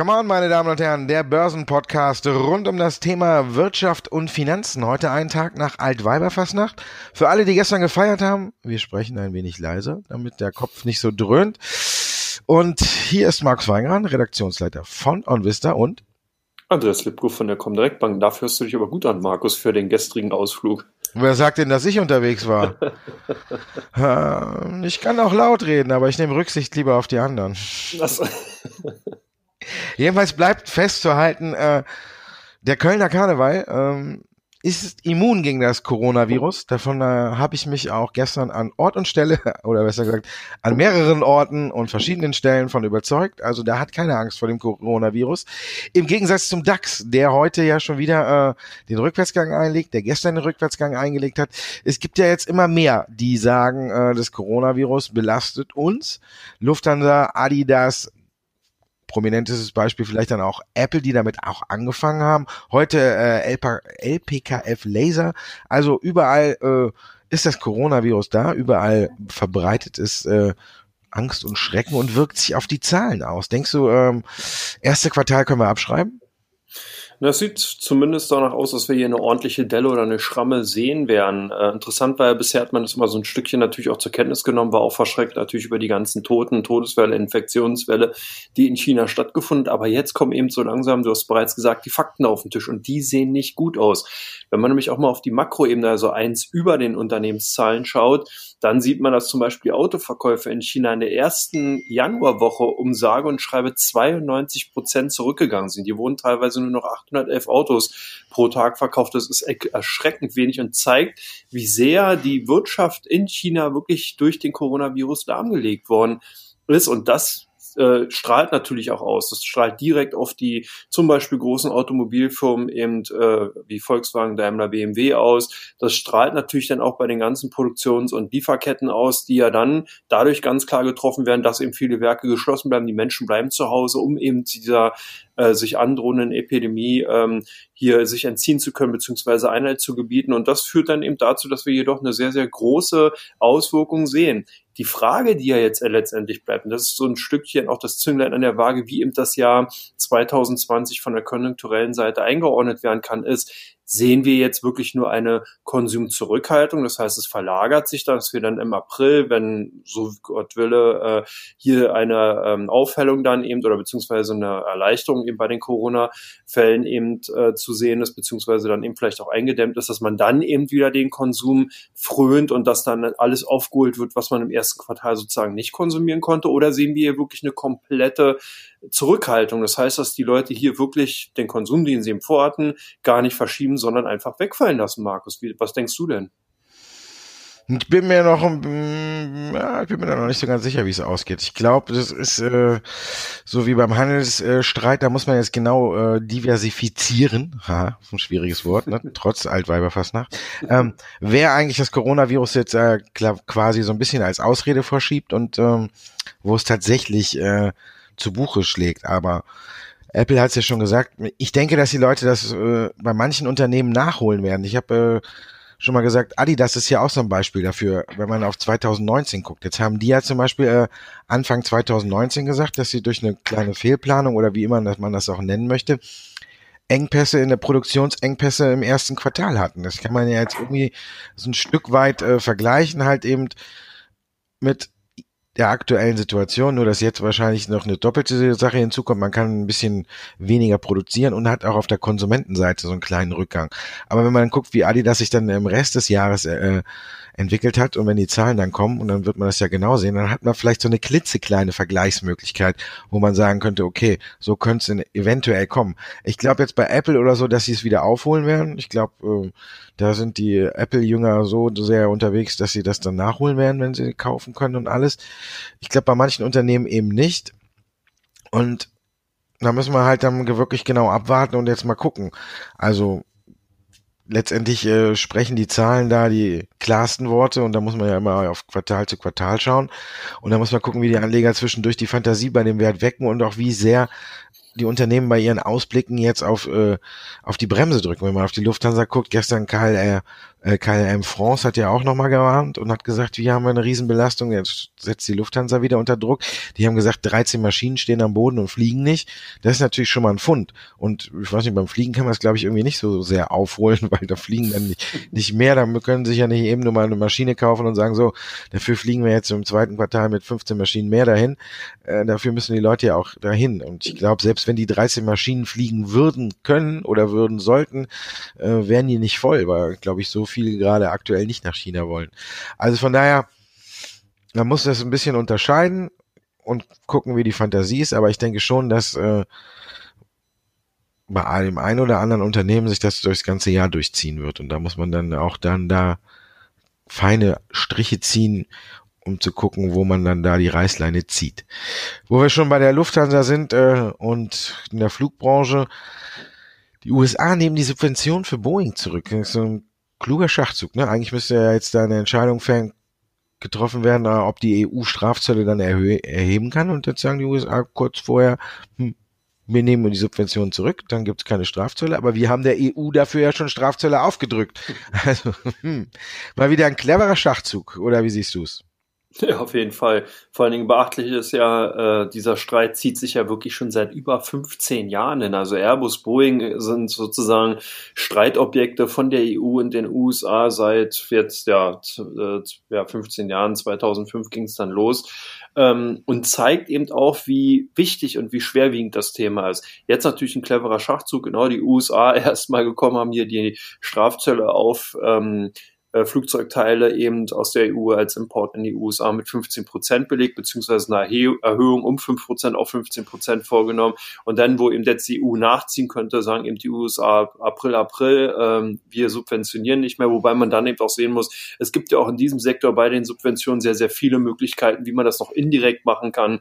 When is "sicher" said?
190.64-190.86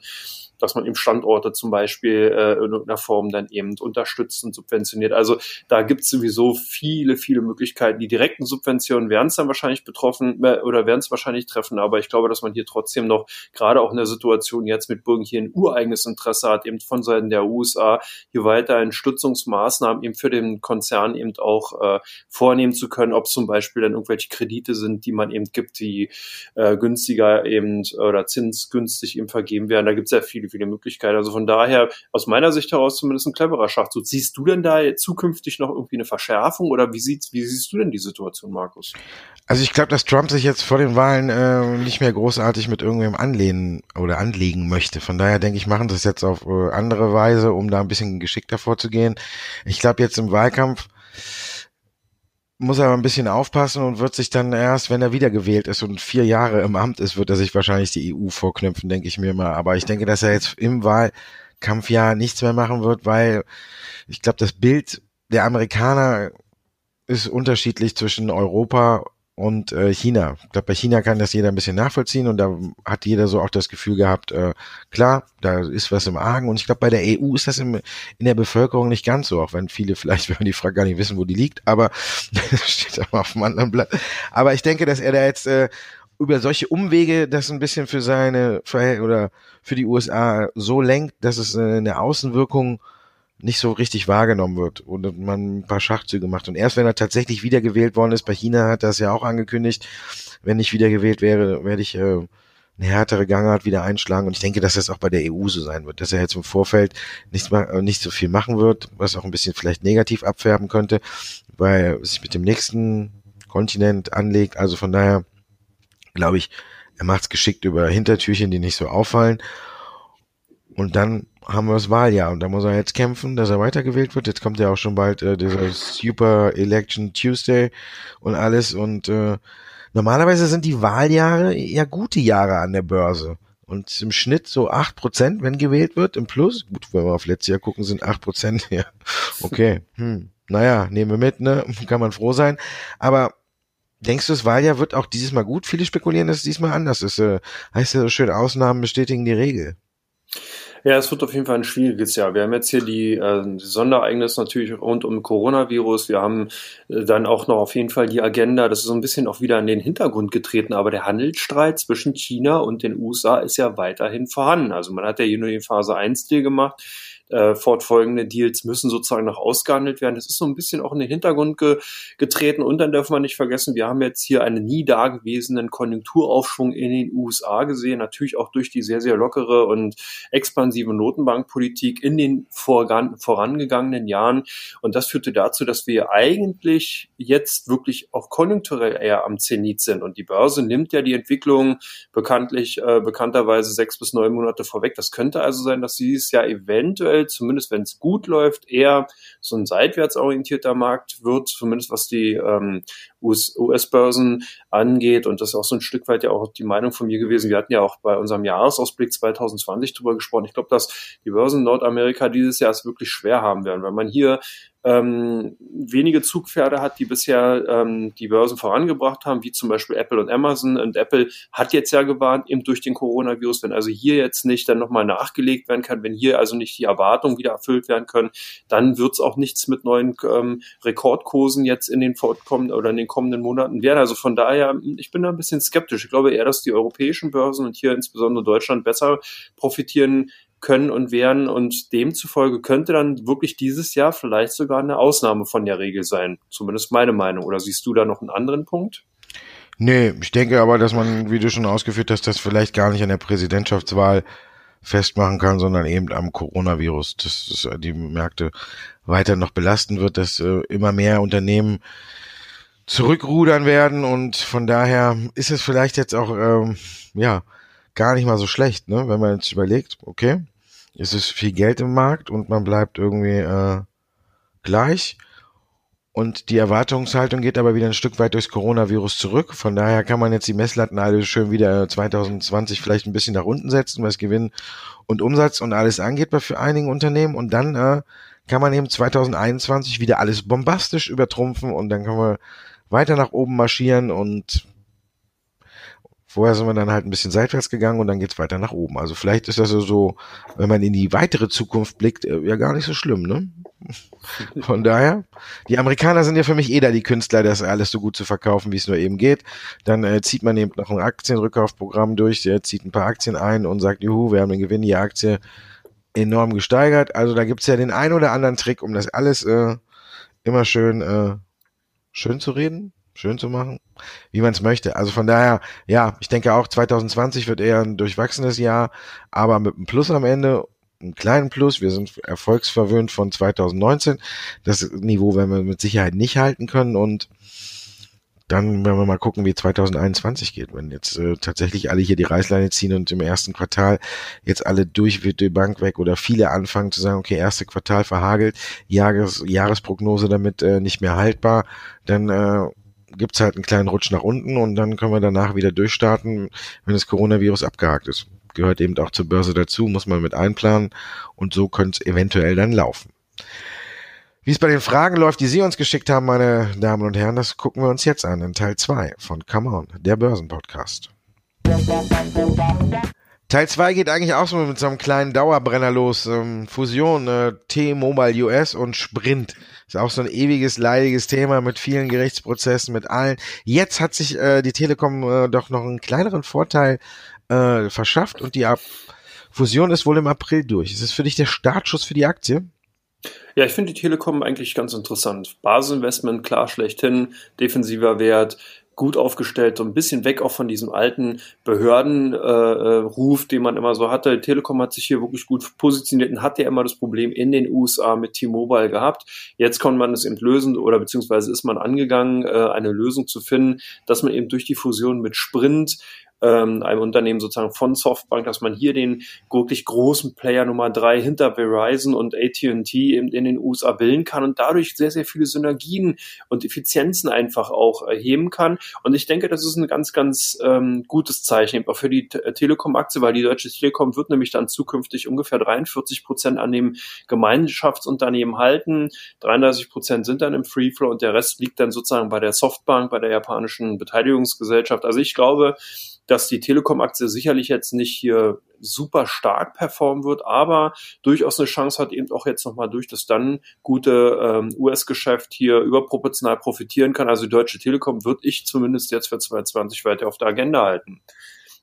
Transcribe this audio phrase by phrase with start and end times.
[0.61, 5.13] dass man eben Standorte zum Beispiel äh, in irgendeiner Form dann eben unterstützt und subventioniert.
[5.13, 7.99] Also da gibt es sowieso viele, viele Möglichkeiten.
[7.99, 11.99] Die direkten Subventionen werden es dann wahrscheinlich betroffen äh, oder werden es wahrscheinlich treffen, aber
[11.99, 15.23] ich glaube, dass man hier trotzdem noch, gerade auch in der Situation jetzt mit Burgen
[15.23, 17.99] hier ein ureigenes Interesse hat, eben von Seiten der USA,
[18.31, 23.47] hier weiterhin Stützungsmaßnahmen eben für den Konzern eben auch äh, vornehmen zu können, ob zum
[23.47, 26.09] Beispiel dann irgendwelche Kredite sind, die man eben gibt, die
[26.55, 29.85] äh, günstiger eben oder zinsgünstig eben vergeben werden.
[29.85, 31.15] Da gibt es ja viele viele, viele Möglichkeiten.
[31.15, 34.05] Also von daher, aus meiner Sicht heraus zumindest ein cleverer Schachzug.
[34.05, 37.77] Siehst du denn da zukünftig noch irgendwie eine Verschärfung oder wie, sieht's, wie siehst du
[37.77, 38.93] denn die Situation, Markus?
[39.47, 42.81] Also ich glaube, dass Trump sich jetzt vor den Wahlen äh, nicht mehr großartig mit
[42.81, 44.99] irgendwem anlehnen oder anlegen möchte.
[44.99, 48.19] Von daher denke ich, machen das jetzt auf äh, andere Weise, um da ein bisschen
[48.19, 49.15] geschickter vorzugehen.
[49.65, 50.87] Ich glaube, jetzt im Wahlkampf
[52.59, 56.01] muss er ein bisschen aufpassen und wird sich dann erst, wenn er wiedergewählt ist und
[56.01, 59.33] vier Jahre im Amt ist, wird er sich wahrscheinlich die EU vorknüpfen, denke ich mir
[59.33, 59.53] mal.
[59.53, 63.45] Aber ich denke, dass er jetzt im Wahlkampfjahr nichts mehr machen wird, weil
[64.07, 66.31] ich glaube, das Bild der Amerikaner
[67.07, 69.05] ist unterschiedlich zwischen Europa
[69.39, 70.35] und äh, China.
[70.43, 73.39] Ich glaube, bei China kann das jeder ein bisschen nachvollziehen und da hat jeder so
[73.39, 74.53] auch das Gefühl gehabt, äh,
[74.91, 77.75] klar, da ist was im Argen und ich glaube, bei der EU ist das im,
[77.75, 80.83] in der Bevölkerung nicht ganz so, auch wenn viele vielleicht, wenn man die Frage gar
[80.83, 81.89] nicht wissen, wo die liegt, aber
[82.65, 83.89] steht aber auf dem anderen Blatt.
[84.31, 85.69] Aber ich denke, dass er da jetzt äh,
[86.19, 89.31] über solche Umwege das ein bisschen für seine für, oder
[89.61, 92.81] für die USA so lenkt, dass es äh, eine Außenwirkung
[93.41, 96.47] nicht so richtig wahrgenommen wird und man ein paar Schachzüge macht.
[96.47, 99.23] Und erst wenn er tatsächlich wiedergewählt worden ist, bei China hat er es ja auch
[99.23, 99.87] angekündigt,
[100.43, 101.99] wenn ich wiedergewählt wäre, werde ich äh,
[102.79, 104.27] eine härtere Gangart wieder einschlagen.
[104.27, 106.35] Und ich denke, dass das auch bei der EU so sein wird, dass er jetzt
[106.35, 106.93] im Vorfeld
[107.31, 110.99] nicht, äh, nicht so viel machen wird, was auch ein bisschen vielleicht negativ abfärben könnte,
[111.57, 113.11] weil er sich mit dem nächsten
[113.47, 114.57] Kontinent anlegt.
[114.57, 115.23] Also von daher
[116.13, 116.49] glaube ich,
[116.97, 119.41] er macht es geschickt über Hintertürchen, die nicht so auffallen.
[120.75, 124.15] Und dann haben wir das Wahljahr und da muss er jetzt kämpfen, dass er weitergewählt
[124.15, 124.27] wird.
[124.27, 127.71] Jetzt kommt ja auch schon bald äh, dieser Super Election Tuesday
[128.19, 129.37] und alles und äh,
[129.93, 133.37] normalerweise sind die Wahljahre ja gute Jahre an der Börse.
[133.65, 136.65] Und im Schnitt so acht Prozent, wenn gewählt wird, im Plus.
[136.67, 138.85] Gut, wenn wir auf letztes Jahr gucken, sind acht Prozent, ja.
[139.41, 139.81] Okay.
[139.93, 140.29] Hm.
[140.47, 141.63] Naja, nehmen wir mit, ne?
[141.87, 142.57] Kann man froh sein.
[142.97, 143.35] Aber
[143.99, 145.67] denkst du, das Wahljahr wird auch dieses Mal gut?
[145.67, 147.19] Viele spekulieren, dass es diesmal anders ist.
[147.19, 147.41] Äh,
[147.75, 149.75] heißt ja so schön, Ausnahmen bestätigen die Regel.
[150.83, 152.33] Ja, es wird auf jeden Fall ein schwieriges Jahr.
[152.33, 153.57] Wir haben jetzt hier die, äh, die
[154.37, 156.07] natürlich rund um Coronavirus.
[156.07, 156.47] Wir haben
[156.87, 158.69] äh, dann auch noch auf jeden Fall die Agenda.
[158.69, 160.73] Das ist so ein bisschen auch wieder in den Hintergrund getreten.
[160.73, 164.71] Aber der Handelsstreit zwischen China und den USA ist ja weiterhin vorhanden.
[164.71, 166.81] Also man hat ja hier nur die Phase 1 Deal gemacht
[167.29, 170.15] äh, fortfolgende Deals müssen sozusagen noch ausgehandelt werden.
[170.15, 171.77] Das ist so ein bisschen auch in den Hintergrund ge
[172.17, 172.61] getreten.
[172.61, 176.91] Und dann dürfen wir nicht vergessen, wir haben jetzt hier einen nie dagewesenen Konjunkturaufschwung in
[176.91, 179.95] den USA gesehen, natürlich auch durch die sehr, sehr lockere und
[180.31, 184.43] expansive Notenbankpolitik in den voran, vorangegangenen Jahren.
[184.81, 190.03] Und das führte dazu, dass wir eigentlich jetzt wirklich auch konjunkturell eher am Zenit sind.
[190.03, 191.77] Und die Börse nimmt ja die Entwicklung
[192.11, 194.95] bekanntlich, äh, bekannterweise sechs bis neun Monate vorweg.
[194.95, 199.07] Das könnte also sein, dass dieses Jahr eventuell, zumindest wenn es gut läuft, eher
[199.41, 202.83] so ein seitwärts orientierter Markt wird, zumindest was die ähm,
[203.21, 205.27] US-Börsen angeht.
[205.27, 207.49] Und das ist auch so ein Stück weit ja auch die Meinung von mir gewesen.
[207.49, 210.45] Wir hatten ja auch bei unserem Jahresausblick 2020 drüber gesprochen.
[210.45, 214.07] Ich glaube, dass die Börsen Nordamerika dieses Jahr es wirklich schwer haben werden, weil man
[214.07, 214.39] hier
[214.83, 220.19] ähm, wenige Zugpferde hat, die bisher ähm, die Börsen vorangebracht haben, wie zum Beispiel Apple
[220.19, 220.77] und Amazon.
[220.77, 224.69] Und Apple hat jetzt ja gewarnt, eben durch den Coronavirus, wenn also hier jetzt nicht
[224.69, 228.29] dann nochmal nachgelegt werden kann, wenn hier also nicht die Erwartungen wieder erfüllt werden können,
[228.69, 232.97] dann wird es auch nichts mit neuen ähm, Rekordkursen jetzt in den fortkommenden oder in
[232.97, 233.99] den kommenden Monaten werden.
[233.99, 236.05] Also von daher, ich bin da ein bisschen skeptisch.
[236.05, 239.19] Ich glaube eher, dass die europäischen Börsen und hier insbesondere Deutschland besser
[239.57, 245.45] profitieren können und werden und demzufolge könnte dann wirklich dieses Jahr vielleicht sogar eine Ausnahme
[245.45, 246.39] von der Regel sein.
[246.49, 247.43] Zumindest meine Meinung.
[247.43, 249.03] Oder siehst du da noch einen anderen Punkt?
[249.77, 253.01] Nee, ich denke aber, dass man, wie du schon ausgeführt hast, das vielleicht gar nicht
[253.01, 254.23] an der Präsidentschaftswahl
[254.81, 258.51] festmachen kann, sondern eben am Coronavirus, dass, dass die Märkte
[259.05, 261.79] weiter noch belasten wird, dass äh, immer mehr Unternehmen
[262.89, 266.75] zurückrudern werden und von daher ist es vielleicht jetzt auch ähm,
[267.13, 267.43] ja
[267.93, 269.07] gar nicht mal so schlecht, ne?
[269.07, 270.41] Wenn man jetzt überlegt, okay,
[270.97, 273.81] es ist viel Geld im Markt und man bleibt irgendwie äh,
[274.63, 275.17] gleich.
[276.11, 279.53] Und die Erwartungshaltung geht aber wieder ein Stück weit durchs Coronavirus zurück.
[279.53, 283.45] Von daher kann man jetzt die Messlatten alle schön wieder 2020 vielleicht ein bisschen nach
[283.45, 284.51] unten setzen, was Gewinn
[285.05, 287.35] und Umsatz und alles angeht bei für einigen Unternehmen.
[287.35, 288.01] Und dann äh,
[288.47, 292.37] kann man eben 2021 wieder alles bombastisch übertrumpfen und dann kann man
[292.89, 294.65] weiter nach oben marschieren und
[296.31, 298.99] Vorher sind wir dann halt ein bisschen seitwärts gegangen und dann geht's weiter nach oben.
[298.99, 300.15] Also vielleicht ist das so,
[300.57, 303.49] wenn man in die weitere Zukunft blickt, äh, ja gar nicht so schlimm, ne?
[304.61, 305.23] Von daher,
[305.69, 308.25] die Amerikaner sind ja für mich eh da die Künstler, das alles so gut zu
[308.25, 309.43] verkaufen, wie es nur eben geht.
[309.85, 313.65] Dann äh, zieht man eben noch ein Aktienrückkaufprogramm durch, der zieht ein paar Aktien ein
[313.65, 315.39] und sagt, juhu, wir haben den Gewinn, die Aktie
[316.13, 317.15] enorm gesteigert.
[317.15, 319.77] Also da gibt's ja den ein oder anderen Trick, um das alles äh,
[320.43, 321.37] immer schön, äh,
[322.11, 323.79] schön zu reden schön zu machen,
[324.31, 324.95] wie man es möchte.
[324.95, 328.91] Also von daher, ja, ich denke auch 2020 wird eher ein durchwachsenes Jahr,
[329.29, 330.65] aber mit einem Plus am Ende,
[331.01, 331.81] einem kleinen Plus.
[331.81, 334.19] Wir sind erfolgsverwöhnt von 2019.
[334.63, 337.29] Das Niveau werden wir mit Sicherheit nicht halten können und
[338.49, 340.73] dann werden wir mal gucken, wie 2021 geht.
[340.73, 343.99] Wenn jetzt äh, tatsächlich alle hier die Reißleine ziehen und im ersten Quartal
[344.43, 348.03] jetzt alle durch wird die Bank weg oder viele anfangen zu sagen, okay, erste Quartal
[348.03, 351.65] verhagelt, Jahres, Jahresprognose damit äh, nicht mehr haltbar,
[352.05, 352.67] dann äh,
[353.15, 356.49] gibt's halt einen kleinen Rutsch nach unten und dann können wir danach wieder durchstarten,
[356.85, 358.27] wenn das Coronavirus abgehakt ist.
[358.55, 360.89] Gehört eben auch zur Börse dazu, muss man mit einplanen
[361.35, 363.11] und so könnte es eventuell dann laufen.
[364.43, 367.35] Wie es bei den Fragen läuft, die Sie uns geschickt haben, meine Damen und Herren,
[367.35, 371.09] das gucken wir uns jetzt an in Teil 2 von Come On, der Börsenpodcast.
[373.49, 376.25] Teil 2 geht eigentlich auch so mit so einem kleinen Dauerbrenner los.
[376.25, 379.55] Ähm, Fusion, äh, T-Mobile US und Sprint.
[379.87, 383.35] Ist auch so ein ewiges, leidiges Thema mit vielen Gerichtsprozessen, mit allen.
[383.65, 386.99] Jetzt hat sich äh, die Telekom äh, doch noch einen kleineren Vorteil
[387.49, 388.79] äh, verschafft und die Ab
[389.51, 390.93] Fusion ist wohl im April durch.
[390.93, 392.69] Ist es für dich der Startschuss für die Aktie?
[393.55, 395.57] Ja, ich finde die Telekom eigentlich ganz interessant.
[395.61, 398.57] Basisinvestment, klar schlechthin, defensiver Wert,
[398.99, 403.95] gut aufgestellt, so ein bisschen weg auch von diesem alten Behördenruf, äh, den man immer
[403.95, 404.41] so hatte.
[404.41, 407.71] Telekom hat sich hier wirklich gut positioniert und hat ja immer das Problem in den
[407.71, 409.23] USA mit T-Mobile gehabt.
[409.57, 413.39] Jetzt konnte man es eben lösen oder beziehungsweise ist man angegangen, äh, eine Lösung zu
[413.39, 415.97] finden, dass man eben durch die Fusion mit Sprint
[416.41, 421.21] ähm, einem Unternehmen sozusagen von Softbank, dass man hier den wirklich großen Player Nummer drei
[421.21, 425.45] hinter Verizon und AT&T in, in den USA bilden kann und dadurch sehr, sehr viele
[425.45, 426.17] Synergien
[426.47, 428.77] und Effizienzen einfach auch erheben kann.
[429.03, 432.53] Und ich denke, das ist ein ganz, ganz ähm, gutes Zeichen auch für die äh,
[432.53, 436.95] Telekom-Aktie, weil die Deutsche Telekom wird nämlich dann zukünftig ungefähr 43 Prozent an dem
[437.27, 439.09] Gemeinschaftsunternehmen halten.
[439.41, 442.53] 33 Prozent sind dann im Free Flow und der Rest liegt dann sozusagen bei der
[442.53, 445.05] Softbank, bei der japanischen Beteiligungsgesellschaft.
[445.05, 445.75] Also ich glaube,
[446.29, 450.93] dass die Telekom-Aktie sicherlich jetzt nicht hier super stark performen wird, aber
[451.23, 455.79] durchaus eine Chance hat, eben auch jetzt nochmal durch das dann gute ähm, US-Geschäft hier
[455.79, 457.29] überproportional profitieren kann.
[457.29, 461.21] Also die Deutsche Telekom wird ich zumindest jetzt für 2020 weiter auf der Agenda halten.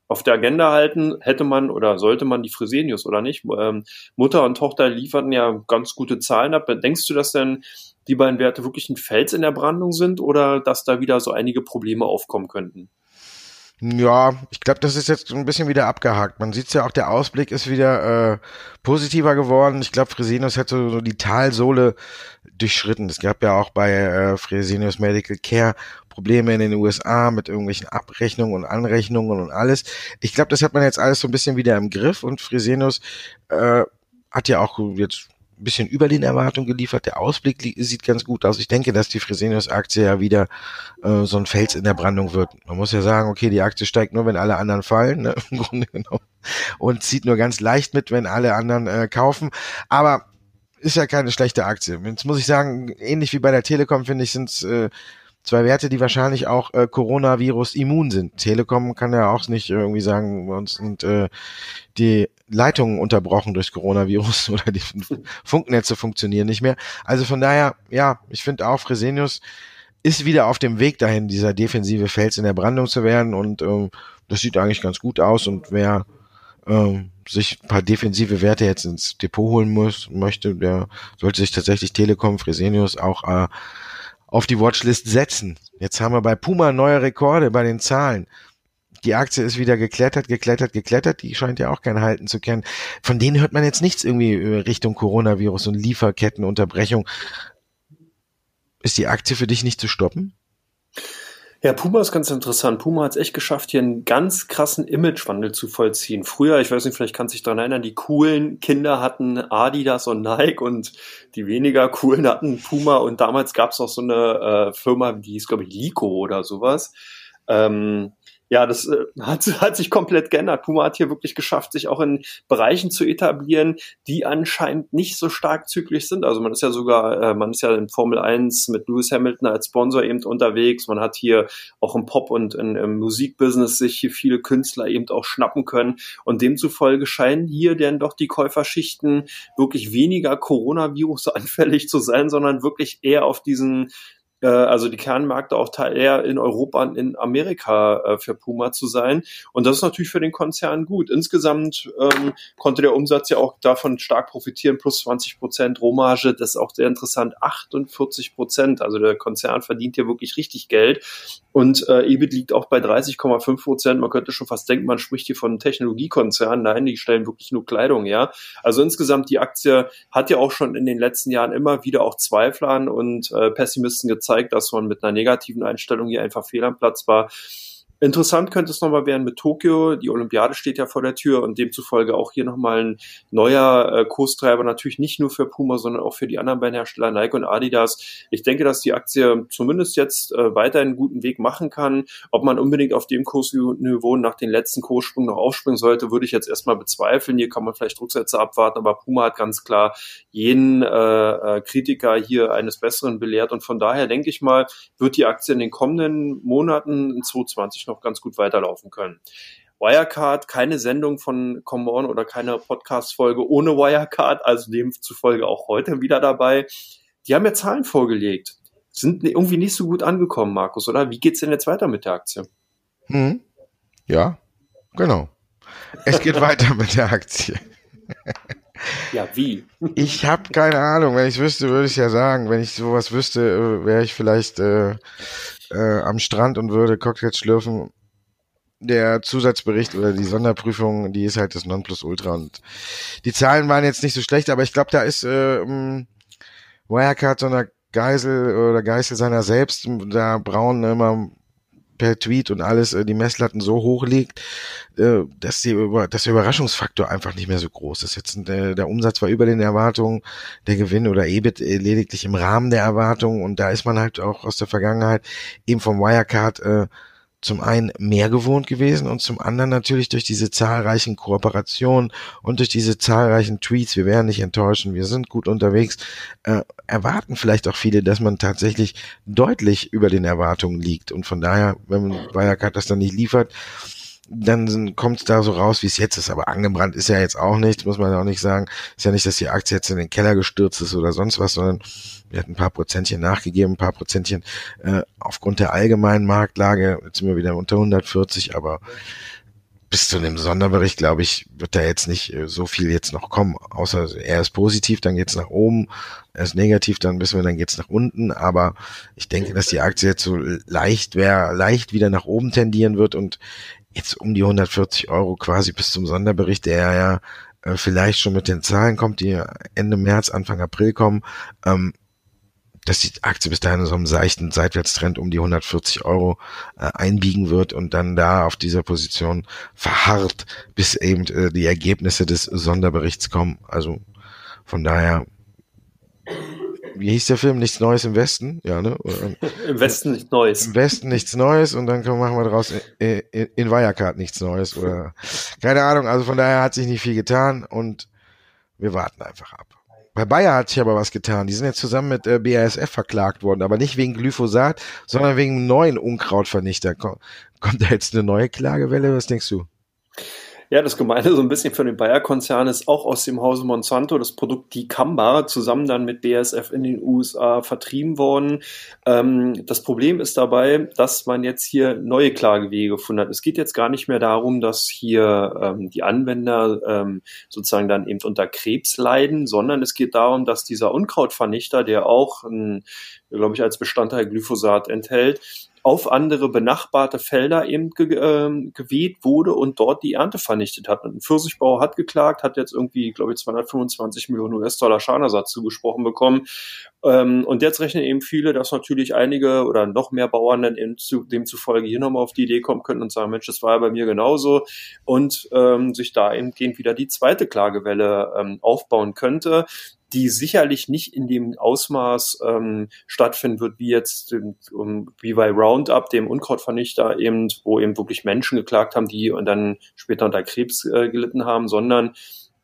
[0.08, 3.44] auf der Agenda halten, hätte man oder sollte man die Fresenius oder nicht.
[3.58, 3.84] Ähm,
[4.14, 6.66] Mutter und Tochter lieferten ja ganz gute Zahlen ab.
[6.68, 7.64] Denkst du, dass denn
[8.06, 11.32] die beiden Werte wirklich ein Fels in der Brandung sind oder dass da wieder so
[11.32, 12.88] einige Probleme aufkommen könnten?
[13.80, 16.40] Ja, ich glaube, das ist jetzt ein bisschen wieder abgehakt.
[16.40, 18.38] Man sieht ja auch, der Ausblick ist wieder äh,
[18.82, 19.82] positiver geworden.
[19.82, 21.94] Ich glaube, Fresenius hat so, so die Talsohle
[22.56, 23.10] durchschritten.
[23.10, 25.74] Es gab ja auch bei äh, Fresenius Medical Care
[26.08, 29.84] Probleme in den USA mit irgendwelchen Abrechnungen und Anrechnungen und alles.
[30.20, 33.02] Ich glaube, das hat man jetzt alles so ein bisschen wieder im Griff und Fresenius
[33.50, 33.82] äh,
[34.30, 37.06] hat ja auch jetzt ein bisschen über den Erwartungen geliefert.
[37.06, 38.58] Der Ausblick sieht ganz gut aus.
[38.58, 40.48] Ich denke, dass die Fresenius-Aktie ja wieder
[41.02, 42.50] äh, so ein Fels in der Brandung wird.
[42.66, 45.34] Man muss ja sagen, okay, die Aktie steigt nur, wenn alle anderen fallen, ne?
[45.50, 46.24] im Grunde genommen.
[46.78, 49.50] Und zieht nur ganz leicht mit, wenn alle anderen äh, kaufen.
[49.88, 50.26] Aber
[50.80, 52.00] ist ja keine schlechte Aktie.
[52.04, 54.90] Jetzt muss ich sagen, ähnlich wie bei der Telekom, finde ich, sind äh,
[55.42, 58.36] zwei Werte, die wahrscheinlich auch äh, Coronavirus immun sind.
[58.36, 61.28] Telekom kann ja auch nicht irgendwie sagen, bei uns sind äh,
[61.96, 64.82] die Leitungen unterbrochen durchs Coronavirus oder die
[65.44, 66.76] Funknetze funktionieren nicht mehr.
[67.04, 69.40] Also von daher, ja, ich finde auch Fresenius
[70.02, 73.60] ist wieder auf dem Weg dahin, dieser defensive Fels in der Brandung zu werden und
[73.60, 73.90] ähm,
[74.28, 76.06] das sieht eigentlich ganz gut aus und wer
[76.66, 80.88] ähm, sich ein paar defensive Werte jetzt ins Depot holen muss, möchte, der
[81.18, 83.48] sollte sich tatsächlich Telekom, Fresenius auch äh,
[84.28, 85.58] auf die Watchlist setzen.
[85.80, 88.26] Jetzt haben wir bei Puma neue Rekorde bei den Zahlen.
[89.04, 91.22] Die Aktie ist wieder geklettert, geklettert, geklettert.
[91.22, 92.64] Die scheint ja auch kein Halten zu kennen.
[93.02, 97.08] Von denen hört man jetzt nichts irgendwie Richtung Coronavirus und Lieferkettenunterbrechung.
[98.82, 100.34] Ist die Aktie für dich nicht zu stoppen?
[101.62, 102.78] Ja, Puma ist ganz interessant.
[102.78, 106.22] Puma hat es echt geschafft, hier einen ganz krassen Imagewandel zu vollziehen.
[106.22, 110.06] Früher, ich weiß nicht, vielleicht kannst du dich daran erinnern, die coolen Kinder hatten Adidas
[110.06, 110.92] und Nike und
[111.34, 115.32] die weniger coolen hatten Puma und damals gab es auch so eine äh, Firma, die
[115.32, 116.92] hieß, glaube ich, Lico oder sowas.
[117.48, 118.12] Ähm,
[118.48, 120.62] ja, das äh, hat, hat sich komplett geändert.
[120.62, 123.76] Puma hat hier wirklich geschafft, sich auch in Bereichen zu etablieren,
[124.06, 126.24] die anscheinend nicht so stark zyklisch sind.
[126.24, 129.48] Also man ist ja sogar, äh, man ist ja in Formel 1 mit Lewis Hamilton
[129.48, 130.86] als Sponsor eben unterwegs.
[130.86, 131.48] Man hat hier
[131.80, 135.96] auch im Pop- und in, im Musikbusiness sich hier viele Künstler eben auch schnappen können.
[136.24, 139.24] Und demzufolge scheinen hier denn doch die Käuferschichten
[139.56, 143.88] wirklich weniger Coronavirus anfällig zu sein, sondern wirklich eher auf diesen
[144.46, 149.22] also die Kernmärkte auch eher in Europa und in Amerika äh, für Puma zu sein.
[149.52, 151.10] Und das ist natürlich für den Konzern gut.
[151.10, 156.50] Insgesamt ähm, konnte der Umsatz ja auch davon stark profitieren, plus 20 Prozent Rohmarge, das
[156.50, 158.82] ist auch sehr interessant, 48 Prozent.
[158.82, 161.04] Also der Konzern verdient hier wirklich richtig Geld.
[161.52, 163.98] Und äh, EBIT liegt auch bei 30,5 Prozent.
[163.98, 166.60] Man könnte schon fast denken, man spricht hier von einem Technologiekonzern.
[166.60, 168.30] Nein, die stellen wirklich nur Kleidung, ja.
[168.62, 172.16] Also insgesamt die Aktie hat ja auch schon in den letzten Jahren immer wieder auch
[172.16, 176.78] Zweiflern und äh, Pessimisten gezeigt, dass man mit einer negativen Einstellung hier einfach fehl am
[176.78, 177.30] Platz war.
[177.98, 179.96] Interessant könnte es nochmal werden mit Tokio.
[179.96, 182.96] Die Olympiade steht ja vor der Tür und demzufolge auch hier nochmal ein
[183.30, 187.10] neuer äh, Kurstreiber, natürlich nicht nur für Puma, sondern auch für die anderen beiden Hersteller
[187.10, 188.26] Nike und Adidas.
[188.30, 192.04] Ich denke, dass die Aktie zumindest jetzt äh, weiter einen guten Weg machen kann.
[192.30, 196.32] Ob man unbedingt auf dem Kursniveau nach den letzten Kurssprüngen noch aufspringen sollte, würde ich
[196.32, 197.38] jetzt erstmal bezweifeln.
[197.38, 199.96] Hier kann man vielleicht Rücksätze abwarten, aber Puma hat ganz klar
[200.30, 204.66] jeden äh, äh, Kritiker hier eines Besseren belehrt und von daher denke ich mal,
[204.98, 209.20] wird die Aktie in den kommenden Monaten in 2020 noch ganz gut weiterlaufen können.
[209.78, 216.00] Wirecard, keine Sendung von Come On oder keine Podcast-Folge ohne Wirecard, also demzufolge auch heute
[216.00, 216.66] wieder dabei.
[217.26, 218.56] Die haben ja Zahlen vorgelegt.
[218.90, 221.10] Sind irgendwie nicht so gut angekommen, Markus, oder?
[221.10, 222.48] Wie geht's denn jetzt weiter mit der Aktie?
[223.06, 223.42] Hm.
[224.06, 224.38] Ja,
[224.94, 225.28] genau.
[226.06, 227.60] Es geht weiter mit der Aktie.
[229.12, 229.64] Ja, wie?
[229.94, 231.16] Ich habe keine Ahnung.
[231.16, 232.48] Wenn ich wüsste, würde ich ja sagen.
[232.50, 234.96] Wenn ich sowas wüsste, äh, wäre ich vielleicht äh,
[235.70, 237.90] äh, am Strand und würde Cocktails schlürfen.
[238.78, 242.60] Der Zusatzbericht oder die Sonderprüfung, die ist halt das Nonplusultra und
[243.24, 245.60] die Zahlen waren jetzt nicht so schlecht, aber ich glaube, da ist äh,
[246.88, 251.30] Wirecard so einer Geisel oder Geißel seiner selbst, da Braun immer
[251.96, 254.40] per Tweet und alles äh, die Messlatten so hoch legt,
[254.96, 255.74] äh, dass, die,
[256.10, 258.16] dass der Überraschungsfaktor einfach nicht mehr so groß ist.
[258.16, 260.22] Jetzt der, der Umsatz war über den Erwartungen,
[260.66, 264.44] der Gewinn oder EBIT lediglich im Rahmen der Erwartungen und da ist man halt auch
[264.44, 265.22] aus der Vergangenheit
[265.66, 266.86] eben vom Wirecard äh,
[267.42, 272.68] zum einen mehr gewohnt gewesen und zum anderen natürlich durch diese zahlreichen Kooperationen und durch
[272.68, 275.98] diese zahlreichen Tweets, wir werden nicht enttäuschen, wir sind gut unterwegs,
[276.44, 278.94] äh, erwarten vielleicht auch viele, dass man tatsächlich
[279.26, 281.12] deutlich über den Erwartungen liegt.
[281.12, 283.52] Und von daher, wenn Wirecard das dann nicht liefert,
[284.28, 286.30] dann kommt da so raus, wie es jetzt ist.
[286.30, 288.66] Aber angebrannt ist ja jetzt auch nicht, muss man auch nicht sagen.
[288.96, 291.54] Ist ja nicht, dass die Aktie jetzt in den Keller gestürzt ist oder sonst was,
[291.54, 291.80] sondern
[292.30, 294.42] wir hatten ein paar Prozentchen nachgegeben, ein paar Prozentchen
[294.82, 296.98] äh, aufgrund der allgemeinen Marktlage.
[297.04, 298.80] Jetzt sind wir wieder unter 140, aber
[299.96, 303.30] bis zu dem Sonderbericht, glaube ich, wird da jetzt nicht äh, so viel jetzt noch
[303.30, 303.56] kommen.
[303.70, 305.88] Außer er ist positiv, dann geht's nach oben.
[306.34, 308.30] Er ist negativ, dann wissen wir, dann geht's nach unten.
[308.30, 308.74] Aber
[309.14, 313.14] ich denke, dass die Aktie jetzt so leicht wäre, leicht wieder nach oben tendieren wird
[313.14, 313.38] und
[313.88, 317.20] jetzt um die 140 Euro quasi bis zum Sonderbericht, der ja
[317.62, 319.42] äh, vielleicht schon mit den Zahlen kommt, die
[319.74, 321.22] Ende März, Anfang April kommen,
[321.64, 321.94] ähm,
[322.86, 326.38] dass die Aktie bis dahin so einem seichten Seitwärtstrend um die 140 Euro
[326.78, 332.24] äh, einbiegen wird und dann da auf dieser Position verharrt, bis eben äh, die Ergebnisse
[332.24, 333.58] des Sonderberichts kommen.
[333.68, 334.00] Also
[334.64, 335.26] von daher
[336.98, 337.58] wie hieß der Film?
[337.58, 338.60] Nichts Neues im Westen?
[338.64, 338.96] Ja, ne?
[339.68, 340.66] Im Westen nichts Neues.
[340.66, 344.76] Im Westen nichts Neues und dann machen wir daraus in, in, in Wirecard nichts Neues
[344.76, 345.14] oder
[345.60, 346.08] keine Ahnung.
[346.08, 348.08] Also von daher hat sich nicht viel getan und
[348.78, 349.75] wir warten einfach ab.
[350.16, 351.46] Bei Bayer hat sich aber was getan.
[351.46, 355.66] Die sind jetzt zusammen mit äh, BASF verklagt worden, aber nicht wegen Glyphosat, sondern wegen
[355.66, 356.94] neuen Unkrautvernichter.
[356.94, 357.20] Kommt
[357.82, 359.14] da jetzt eine neue Klagewelle?
[359.14, 359.66] Was denkst du?
[360.68, 364.18] Ja, das Gemeine so ein bisschen für den Bayer-Konzern ist auch aus dem Hause Monsanto
[364.18, 368.62] das Produkt Dicamba zusammen dann mit BASF in den USA vertrieben worden.
[369.06, 373.30] Ähm, das Problem ist dabei, dass man jetzt hier neue Klagewege gefunden hat.
[373.30, 378.08] Es geht jetzt gar nicht mehr darum, dass hier ähm, die Anwender ähm, sozusagen dann
[378.08, 383.62] eben unter Krebs leiden, sondern es geht darum, dass dieser Unkrautvernichter, der auch, glaube ich,
[383.62, 385.40] als Bestandteil Glyphosat enthält,
[385.86, 391.04] auf andere benachbarte Felder eben ge äh, geweht wurde und dort die Ernte vernichtet hat.
[391.04, 396.02] Und ein Pfirsichbauer hat geklagt, hat jetzt irgendwie, glaube ich, 225 Millionen US-Dollar Schadenersatz zugesprochen
[396.02, 396.48] bekommen.
[397.04, 400.98] Ähm, und jetzt rechnen eben viele, dass natürlich einige oder noch mehr Bauern dann eben
[400.98, 403.78] zu, demzufolge hier nochmal auf die Idee kommen könnten und sagen, Mensch, das war ja
[403.78, 404.66] bei mir genauso
[405.04, 409.66] und ähm, sich da eben wieder die zweite Klagewelle ähm, aufbauen könnte
[410.12, 414.34] die sicherlich nicht in dem Ausmaß ähm, stattfinden wird, wie jetzt
[414.72, 419.46] um, wie bei Roundup, dem Unkrautvernichter, eben, wo eben wirklich Menschen geklagt haben, die und
[419.46, 422.14] dann später unter Krebs äh, gelitten haben, sondern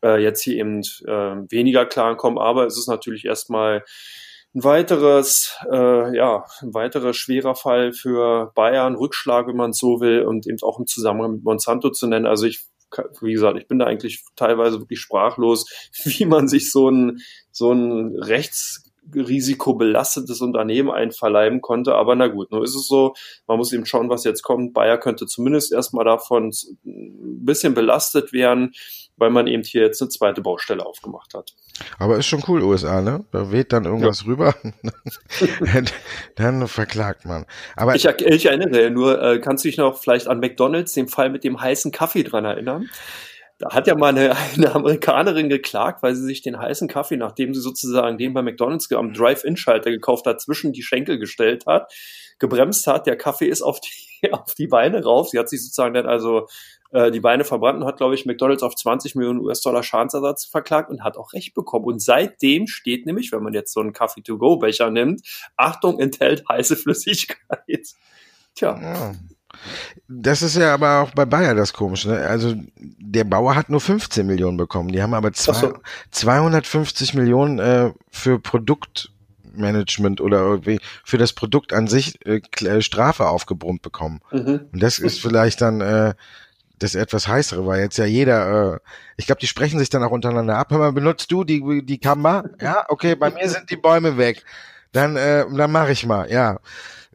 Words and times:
äh, 0.04 0.22
jetzt 0.22 0.42
hier 0.42 0.56
eben 0.56 0.80
äh, 0.80 1.50
weniger 1.50 1.86
Klagen 1.86 2.16
kommen. 2.16 2.38
Aber 2.38 2.66
es 2.66 2.78
ist 2.78 2.88
natürlich 2.88 3.24
erstmal 3.24 3.84
ein 4.54 4.64
weiteres, 4.64 5.56
äh, 5.70 6.16
ja, 6.16 6.44
ein 6.60 6.74
weiterer 6.74 7.14
schwerer 7.14 7.54
Fall 7.54 7.92
für 7.92 8.52
Bayern, 8.54 8.94
Rückschlag, 8.94 9.46
wenn 9.46 9.56
man 9.56 9.72
so 9.72 10.00
will, 10.00 10.22
und 10.22 10.46
eben 10.46 10.58
auch 10.62 10.78
im 10.78 10.86
Zusammenhang 10.86 11.32
mit 11.32 11.44
Monsanto 11.44 11.90
zu 11.90 12.06
nennen. 12.06 12.26
Also 12.26 12.46
ich 12.46 12.60
wie 13.20 13.32
gesagt, 13.32 13.58
ich 13.58 13.68
bin 13.68 13.78
da 13.78 13.86
eigentlich 13.86 14.24
teilweise 14.36 14.80
wirklich 14.80 15.00
sprachlos, 15.00 15.66
wie 16.04 16.24
man 16.24 16.48
sich 16.48 16.70
so 16.70 16.90
ein, 16.90 17.18
so 17.50 17.72
ein 17.72 18.16
rechtsrisikobelastetes 19.14 20.40
Unternehmen 20.40 20.90
einverleiben 20.90 21.60
konnte. 21.60 21.94
Aber 21.94 22.14
na 22.14 22.28
gut, 22.28 22.50
nur 22.50 22.64
ist 22.64 22.74
es 22.74 22.86
so, 22.86 23.14
man 23.46 23.58
muss 23.58 23.72
eben 23.72 23.86
schauen, 23.86 24.08
was 24.08 24.24
jetzt 24.24 24.42
kommt. 24.42 24.74
Bayer 24.74 24.98
könnte 24.98 25.26
zumindest 25.26 25.72
erstmal 25.72 26.04
davon 26.04 26.52
ein 26.84 27.44
bisschen 27.44 27.74
belastet 27.74 28.32
werden 28.32 28.72
weil 29.18 29.30
man 29.30 29.46
eben 29.46 29.62
hier 29.62 29.82
jetzt 29.82 30.02
eine 30.02 30.08
zweite 30.08 30.40
Baustelle 30.40 30.84
aufgemacht 30.84 31.34
hat. 31.34 31.54
Aber 31.98 32.16
ist 32.16 32.26
schon 32.26 32.42
cool, 32.48 32.62
USA, 32.62 33.00
ne? 33.00 33.24
Da 33.30 33.52
weht 33.52 33.72
dann 33.72 33.84
irgendwas 33.84 34.22
ja. 34.22 34.26
rüber, 34.26 34.54
dann 36.34 36.66
verklagt 36.66 37.24
man. 37.24 37.44
Aber 37.76 37.94
ich, 37.94 38.04
ich 38.04 38.46
erinnere 38.46 38.90
nur, 38.90 39.22
äh, 39.22 39.38
kannst 39.38 39.64
du 39.64 39.68
dich 39.68 39.76
noch 39.76 39.96
vielleicht 39.96 40.26
an 40.26 40.40
McDonalds, 40.40 40.94
den 40.94 41.08
Fall 41.08 41.30
mit 41.30 41.44
dem 41.44 41.60
heißen 41.60 41.92
Kaffee 41.92 42.24
dran 42.24 42.44
erinnern? 42.44 42.88
Da 43.62 43.68
hat 43.70 43.86
ja 43.86 43.94
mal 43.94 44.08
eine, 44.08 44.36
eine 44.56 44.74
Amerikanerin 44.74 45.48
geklagt, 45.48 46.02
weil 46.02 46.16
sie 46.16 46.24
sich 46.24 46.42
den 46.42 46.58
heißen 46.58 46.88
Kaffee, 46.88 47.16
nachdem 47.16 47.54
sie 47.54 47.60
sozusagen 47.60 48.18
den 48.18 48.34
bei 48.34 48.42
McDonalds 48.42 48.90
am 48.90 49.12
Drive-In-Schalter 49.12 49.90
gekauft 49.90 50.26
hat, 50.26 50.40
zwischen 50.40 50.72
die 50.72 50.82
Schenkel 50.82 51.18
gestellt 51.18 51.66
hat, 51.66 51.92
gebremst 52.40 52.88
hat. 52.88 53.06
Der 53.06 53.16
Kaffee 53.16 53.46
ist 53.46 53.62
auf 53.62 53.78
die, 53.80 54.32
auf 54.32 54.54
die 54.54 54.66
Beine 54.66 55.04
rauf. 55.04 55.28
Sie 55.28 55.38
hat 55.38 55.48
sich 55.48 55.62
sozusagen 55.62 55.94
dann 55.94 56.06
also 56.06 56.48
äh, 56.90 57.12
die 57.12 57.20
Beine 57.20 57.44
verbrannt 57.44 57.80
und 57.80 57.86
hat, 57.86 57.98
glaube 57.98 58.16
ich, 58.16 58.26
McDonalds 58.26 58.64
auf 58.64 58.74
20 58.74 59.14
Millionen 59.14 59.38
US-Dollar 59.38 59.84
Schadensersatz 59.84 60.44
verklagt 60.44 60.90
und 60.90 61.04
hat 61.04 61.16
auch 61.16 61.32
Recht 61.32 61.54
bekommen. 61.54 61.84
Und 61.84 62.02
seitdem 62.02 62.66
steht 62.66 63.06
nämlich, 63.06 63.30
wenn 63.30 63.44
man 63.44 63.52
jetzt 63.52 63.72
so 63.72 63.78
einen 63.78 63.92
Kaffee-to-go-Becher 63.92 64.90
nimmt, 64.90 65.22
Achtung, 65.56 66.00
enthält 66.00 66.42
heiße 66.48 66.74
Flüssigkeit. 66.74 67.38
Tja. 68.56 68.78
Ja. 68.82 69.14
Das 70.08 70.42
ist 70.42 70.56
ja 70.56 70.74
aber 70.74 71.00
auch 71.00 71.10
bei 71.12 71.24
Bayer 71.24 71.54
das 71.54 71.72
Komische. 71.72 72.10
Ne? 72.10 72.18
Also 72.18 72.54
der 72.76 73.24
Bauer 73.24 73.54
hat 73.54 73.68
nur 73.68 73.80
15 73.80 74.26
Millionen 74.26 74.56
bekommen. 74.56 74.90
Die 74.90 75.02
haben 75.02 75.14
aber 75.14 75.32
zwei, 75.32 75.52
so. 75.54 75.74
250 76.10 77.14
Millionen 77.14 77.58
äh, 77.58 77.92
für 78.10 78.38
Produktmanagement 78.38 80.20
oder 80.20 80.40
irgendwie 80.40 80.80
für 81.04 81.18
das 81.18 81.32
Produkt 81.32 81.72
an 81.72 81.88
sich 81.88 82.18
äh, 82.26 82.82
Strafe 82.82 83.28
aufgebrummt 83.28 83.82
bekommen. 83.82 84.20
Mhm. 84.30 84.68
Und 84.72 84.82
das 84.82 84.98
ist 84.98 85.20
vielleicht 85.20 85.60
dann 85.60 85.80
äh, 85.80 86.14
das 86.82 86.94
etwas 86.94 87.28
heißere, 87.28 87.66
weil 87.66 87.80
jetzt 87.80 87.96
ja 87.98 88.04
jeder, 88.04 88.74
äh, 88.74 88.78
ich 89.16 89.26
glaube, 89.26 89.40
die 89.40 89.46
sprechen 89.46 89.78
sich 89.78 89.90
dann 89.90 90.02
auch 90.02 90.10
untereinander 90.10 90.58
ab. 90.58 90.70
Hör 90.70 90.78
mal, 90.78 90.92
benutzt 90.92 91.30
du 91.30 91.44
die, 91.44 91.84
die 91.84 91.98
Kammer? 91.98 92.44
Ja, 92.60 92.84
okay, 92.88 93.14
bei 93.14 93.30
mir 93.30 93.48
sind 93.48 93.70
die 93.70 93.76
Bäume 93.76 94.16
weg. 94.16 94.44
Dann, 94.92 95.16
äh, 95.16 95.44
dann 95.50 95.72
mache 95.72 95.92
ich 95.92 96.04
mal, 96.06 96.30
ja. 96.30 96.58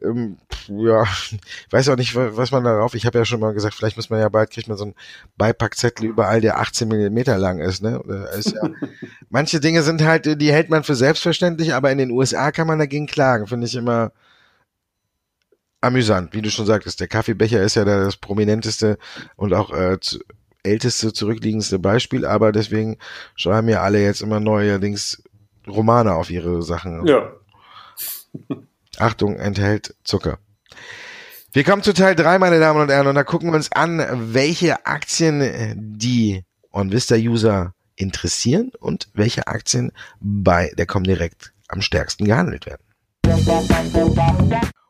Ähm, 0.02 0.38
ja, 0.68 1.04
weiß 1.70 1.88
auch 1.88 1.96
nicht, 1.96 2.14
was 2.14 2.50
man 2.50 2.64
darauf. 2.64 2.94
Ich 2.94 3.06
habe 3.06 3.18
ja 3.18 3.24
schon 3.24 3.40
mal 3.40 3.54
gesagt, 3.54 3.74
vielleicht 3.74 3.96
muss 3.96 4.10
man 4.10 4.20
ja 4.20 4.28
bald 4.28 4.50
kriegt 4.50 4.68
man 4.68 4.76
so 4.76 4.84
einen 4.84 4.94
Beipackzettel 5.36 6.06
überall, 6.06 6.40
der 6.40 6.58
18 6.58 6.88
Millimeter 6.88 7.38
lang 7.38 7.58
ist. 7.58 7.82
Ne, 7.82 8.00
ist 8.38 8.52
ja, 8.52 8.70
manche 9.30 9.60
Dinge 9.60 9.82
sind 9.82 10.02
halt, 10.02 10.40
die 10.40 10.52
hält 10.52 10.70
man 10.70 10.84
für 10.84 10.94
selbstverständlich, 10.94 11.74
aber 11.74 11.90
in 11.90 11.98
den 11.98 12.10
USA 12.10 12.52
kann 12.52 12.66
man 12.66 12.78
dagegen 12.78 13.06
klagen. 13.06 13.46
Finde 13.46 13.66
ich 13.66 13.74
immer 13.74 14.12
amüsant, 15.80 16.34
wie 16.34 16.42
du 16.42 16.50
schon 16.50 16.66
sagtest. 16.66 17.00
Der 17.00 17.08
Kaffeebecher 17.08 17.62
ist 17.62 17.76
ja 17.76 17.84
das 17.84 18.16
prominenteste 18.16 18.98
und 19.36 19.54
auch 19.54 19.70
äh, 19.72 19.98
älteste, 20.62 21.12
zurückliegendste 21.12 21.78
Beispiel, 21.78 22.24
aber 22.26 22.52
deswegen 22.52 22.98
schreiben 23.36 23.68
ja 23.68 23.82
alle 23.82 24.02
jetzt 24.02 24.22
immer 24.22 24.40
neuerdings 24.40 25.22
Romane 25.66 26.14
auf 26.14 26.30
ihre 26.30 26.62
Sachen. 26.62 27.06
Ja. 27.06 27.32
Achtung, 28.98 29.36
enthält 29.36 29.94
Zucker. 30.04 30.38
Wir 31.52 31.64
kommen 31.64 31.82
zu 31.82 31.94
Teil 31.94 32.14
drei, 32.14 32.38
meine 32.38 32.60
Damen 32.60 32.80
und 32.80 32.90
Herren, 32.90 33.06
und 33.06 33.14
da 33.14 33.24
gucken 33.24 33.50
wir 33.50 33.56
uns 33.56 33.72
an, 33.72 34.34
welche 34.34 34.86
Aktien 34.86 35.96
die 35.96 36.44
OnVista-User 36.72 37.74
interessieren 37.96 38.70
und 38.78 39.08
welche 39.14 39.46
Aktien 39.46 39.92
bei 40.20 40.72
der 40.76 40.86
Comdirect 40.86 41.52
am 41.68 41.80
stärksten 41.80 42.26
gehandelt 42.26 42.66
werden. 42.66 42.82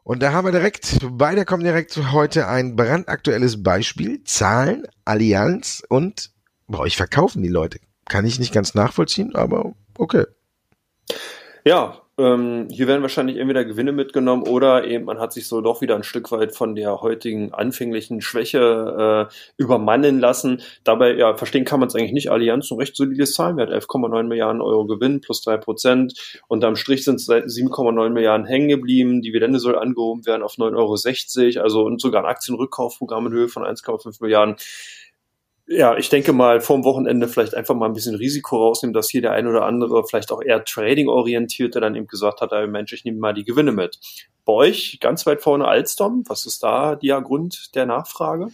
Und 0.03 0.23
da 0.23 0.33
haben 0.33 0.47
wir 0.47 0.53
direkt 0.53 0.99
bei 1.13 1.35
der 1.35 1.45
Comdirect 1.45 1.97
heute 2.13 2.49
ein 2.49 2.77
brandaktuelles 2.77 3.63
Beispiel. 3.63 4.25
Zahlen, 4.25 4.87
Allianz 5.05 5.83
und 5.89 6.31
bei 6.67 6.79
euch 6.79 6.97
verkaufen 6.97 7.43
die 7.43 7.49
Leute. 7.49 7.79
Kann 8.07 8.25
ich 8.25 8.39
nicht 8.39 8.53
ganz 8.53 8.75
nachvollziehen, 8.75 9.35
aber 9.35 9.75
okay. 9.97 10.25
Ja, 11.65 12.01
ähm, 12.19 12.67
hier 12.71 12.89
werden 12.89 13.03
wahrscheinlich 13.03 13.37
entweder 13.37 13.65
Gewinne 13.65 13.93
mitgenommen 13.93 14.43
oder 14.43 14.85
eben 14.85 15.05
man 15.05 15.21
hat 15.21 15.33
sich 15.33 15.47
so 15.47 15.61
doch 15.61 15.81
wieder 15.81 15.95
ein 15.95 16.03
Stück 16.03 16.33
weit 16.33 16.55
von 16.55 16.75
der 16.75 17.01
heutigen 17.01 17.55
anfänglichen 17.55 18.21
Schwäche 18.21 19.29
äh, 19.31 19.35
übermannen 19.57 20.19
lassen. 20.19 20.61
Dabei, 20.83 21.15
ja, 21.15 21.37
verstehen 21.37 21.65
kann 21.65 21.79
man 21.79 21.89
es 21.89 21.95
eigentlich 21.95 22.13
nicht. 22.13 22.31
Allianz 22.31 22.71
ein 22.71 22.79
recht 22.79 22.97
solides 22.97 23.35
Zahlenwert, 23.35 23.71
11,9 23.71 24.25
Milliarden 24.25 24.61
Euro 24.61 24.87
Gewinn 24.87 25.21
plus 25.21 25.43
drei 25.43 25.57
Prozent. 25.57 26.41
Unterm 26.49 26.75
Strich 26.75 27.05
sind 27.05 27.17
es 27.17 27.27
seit 27.27 27.45
7,9 27.45 28.11
Milliarden 28.11 28.47
hängen 28.47 28.69
geblieben. 28.69 29.23
Dividende 29.23 29.61
soll 29.61 29.79
angehoben 29.79 30.27
werden 30.27 30.43
auf 30.43 30.55
9,60 30.55 31.57
Euro. 31.57 31.65
Also 31.65 31.85
und 31.85 32.01
sogar 32.01 32.25
ein 32.25 32.31
Aktienrückkaufprogramm 32.31 33.29
in 33.29 33.33
Höhe 33.33 33.49
von 33.49 33.63
1,5 33.63 34.21
Milliarden 34.21 34.57
Ja, 35.71 35.99
ich 35.99 36.09
denke 36.09 36.33
mal, 36.33 36.63
vorm 36.63 36.83
Wochenende 36.85 37.29
vielleicht 37.29 37.55
einfach 37.55 37.75
mal 37.75 37.87
ein 37.87 37.93
bisschen 37.93 38.15
Risiko 38.15 38.57
rausnehmen, 38.57 38.95
dass 38.95 39.11
hier 39.11 39.21
der 39.21 39.33
ein 39.33 39.47
oder 39.47 39.67
andere 39.67 40.03
vielleicht 40.09 40.33
auch 40.33 40.41
eher 40.41 40.65
Trading-orientierte 40.65 41.79
dann 41.79 41.95
eben 41.95 42.07
gesagt 42.07 42.41
hat, 42.41 42.53
Mensch, 42.69 42.95
ich 42.95 43.05
nehme 43.05 43.19
mal 43.19 43.35
die 43.35 43.45
Gewinne 43.45 43.73
mit. 43.73 43.99
Bei 44.47 44.55
euch 44.55 44.99
ganz 44.99 45.27
weit 45.27 45.43
vorne 45.43 45.69
Alstom, 45.69 46.25
was 46.27 46.47
ist 46.47 46.63
da 46.63 46.97
der 46.97 47.21
Grund 47.21 47.75
der 47.75 47.85
Nachfrage? 47.85 48.49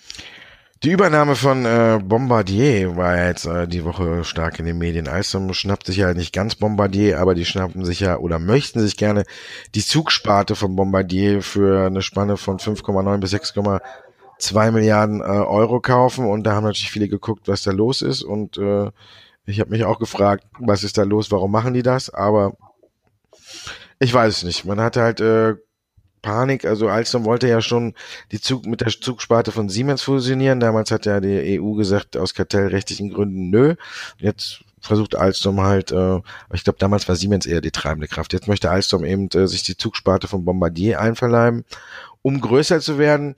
Die 0.84 0.90
Übernahme 0.90 1.34
von 1.34 1.64
äh, 1.64 1.98
Bombardier 2.04 2.94
war 2.96 3.16
ja 3.16 3.28
jetzt 3.28 3.46
äh, 3.46 3.66
die 3.66 3.86
Woche 3.86 4.22
stark 4.22 4.58
in 4.58 4.66
den 4.66 4.76
Medien. 4.76 5.08
Alstom 5.08 5.54
schnappt 5.54 5.86
sich 5.86 5.96
ja 5.96 6.12
nicht 6.12 6.34
ganz 6.34 6.56
Bombardier, 6.56 7.20
aber 7.20 7.34
die 7.34 7.46
schnappen 7.46 7.86
sich 7.86 8.00
ja 8.00 8.18
oder 8.18 8.38
möchten 8.38 8.80
sich 8.80 8.98
gerne 8.98 9.24
die 9.74 9.80
Zugsparte 9.80 10.56
von 10.56 10.76
Bombardier 10.76 11.40
für 11.40 11.86
eine 11.86 12.02
Spanne 12.02 12.36
von 12.36 12.58
5,9 12.58 13.18
bis 13.18 13.32
6,9 13.32 13.80
zwei 14.38 14.70
Milliarden 14.70 15.20
äh, 15.20 15.24
Euro 15.24 15.80
kaufen 15.80 16.26
und 16.26 16.44
da 16.44 16.54
haben 16.54 16.64
natürlich 16.64 16.90
viele 16.90 17.08
geguckt, 17.08 17.48
was 17.48 17.62
da 17.62 17.72
los 17.72 18.02
ist 18.02 18.22
und 18.22 18.58
äh, 18.58 18.90
ich 19.46 19.60
habe 19.60 19.70
mich 19.70 19.84
auch 19.84 19.98
gefragt, 19.98 20.44
was 20.58 20.84
ist 20.84 20.98
da 20.98 21.02
los, 21.02 21.30
warum 21.30 21.50
machen 21.50 21.74
die 21.74 21.82
das, 21.82 22.10
aber 22.10 22.56
ich 23.98 24.12
weiß 24.12 24.38
es 24.38 24.42
nicht. 24.42 24.64
Man 24.64 24.80
hatte 24.80 25.02
halt 25.02 25.20
äh, 25.20 25.54
Panik, 26.24 26.64
also 26.64 26.88
Alstom 26.88 27.26
wollte 27.26 27.48
ja 27.48 27.60
schon 27.60 27.94
die 28.32 28.40
Zug 28.40 28.64
mit 28.64 28.80
der 28.80 28.88
Zugsparte 28.88 29.52
von 29.52 29.68
Siemens 29.68 30.02
fusionieren. 30.02 30.58
Damals 30.58 30.90
hat 30.90 31.04
ja 31.04 31.20
die 31.20 31.60
EU 31.60 31.74
gesagt, 31.74 32.16
aus 32.16 32.34
kartellrechtlichen 32.34 33.10
Gründen 33.10 33.50
nö. 33.50 33.74
Jetzt 34.18 34.64
versucht 34.80 35.16
Alstom 35.16 35.60
halt, 35.60 35.92
äh, 35.92 36.20
ich 36.52 36.64
glaube 36.64 36.78
damals 36.78 37.08
war 37.08 37.16
Siemens 37.16 37.46
eher 37.46 37.60
die 37.60 37.70
treibende 37.70 38.08
Kraft. 38.08 38.32
Jetzt 38.32 38.48
möchte 38.48 38.70
Alstom 38.70 39.04
eben 39.04 39.28
äh, 39.34 39.46
sich 39.46 39.62
die 39.64 39.76
Zugsparte 39.76 40.26
von 40.26 40.46
Bombardier 40.46 41.00
einverleiben, 41.00 41.64
um 42.22 42.40
größer 42.40 42.80
zu 42.80 42.98
werden 42.98 43.36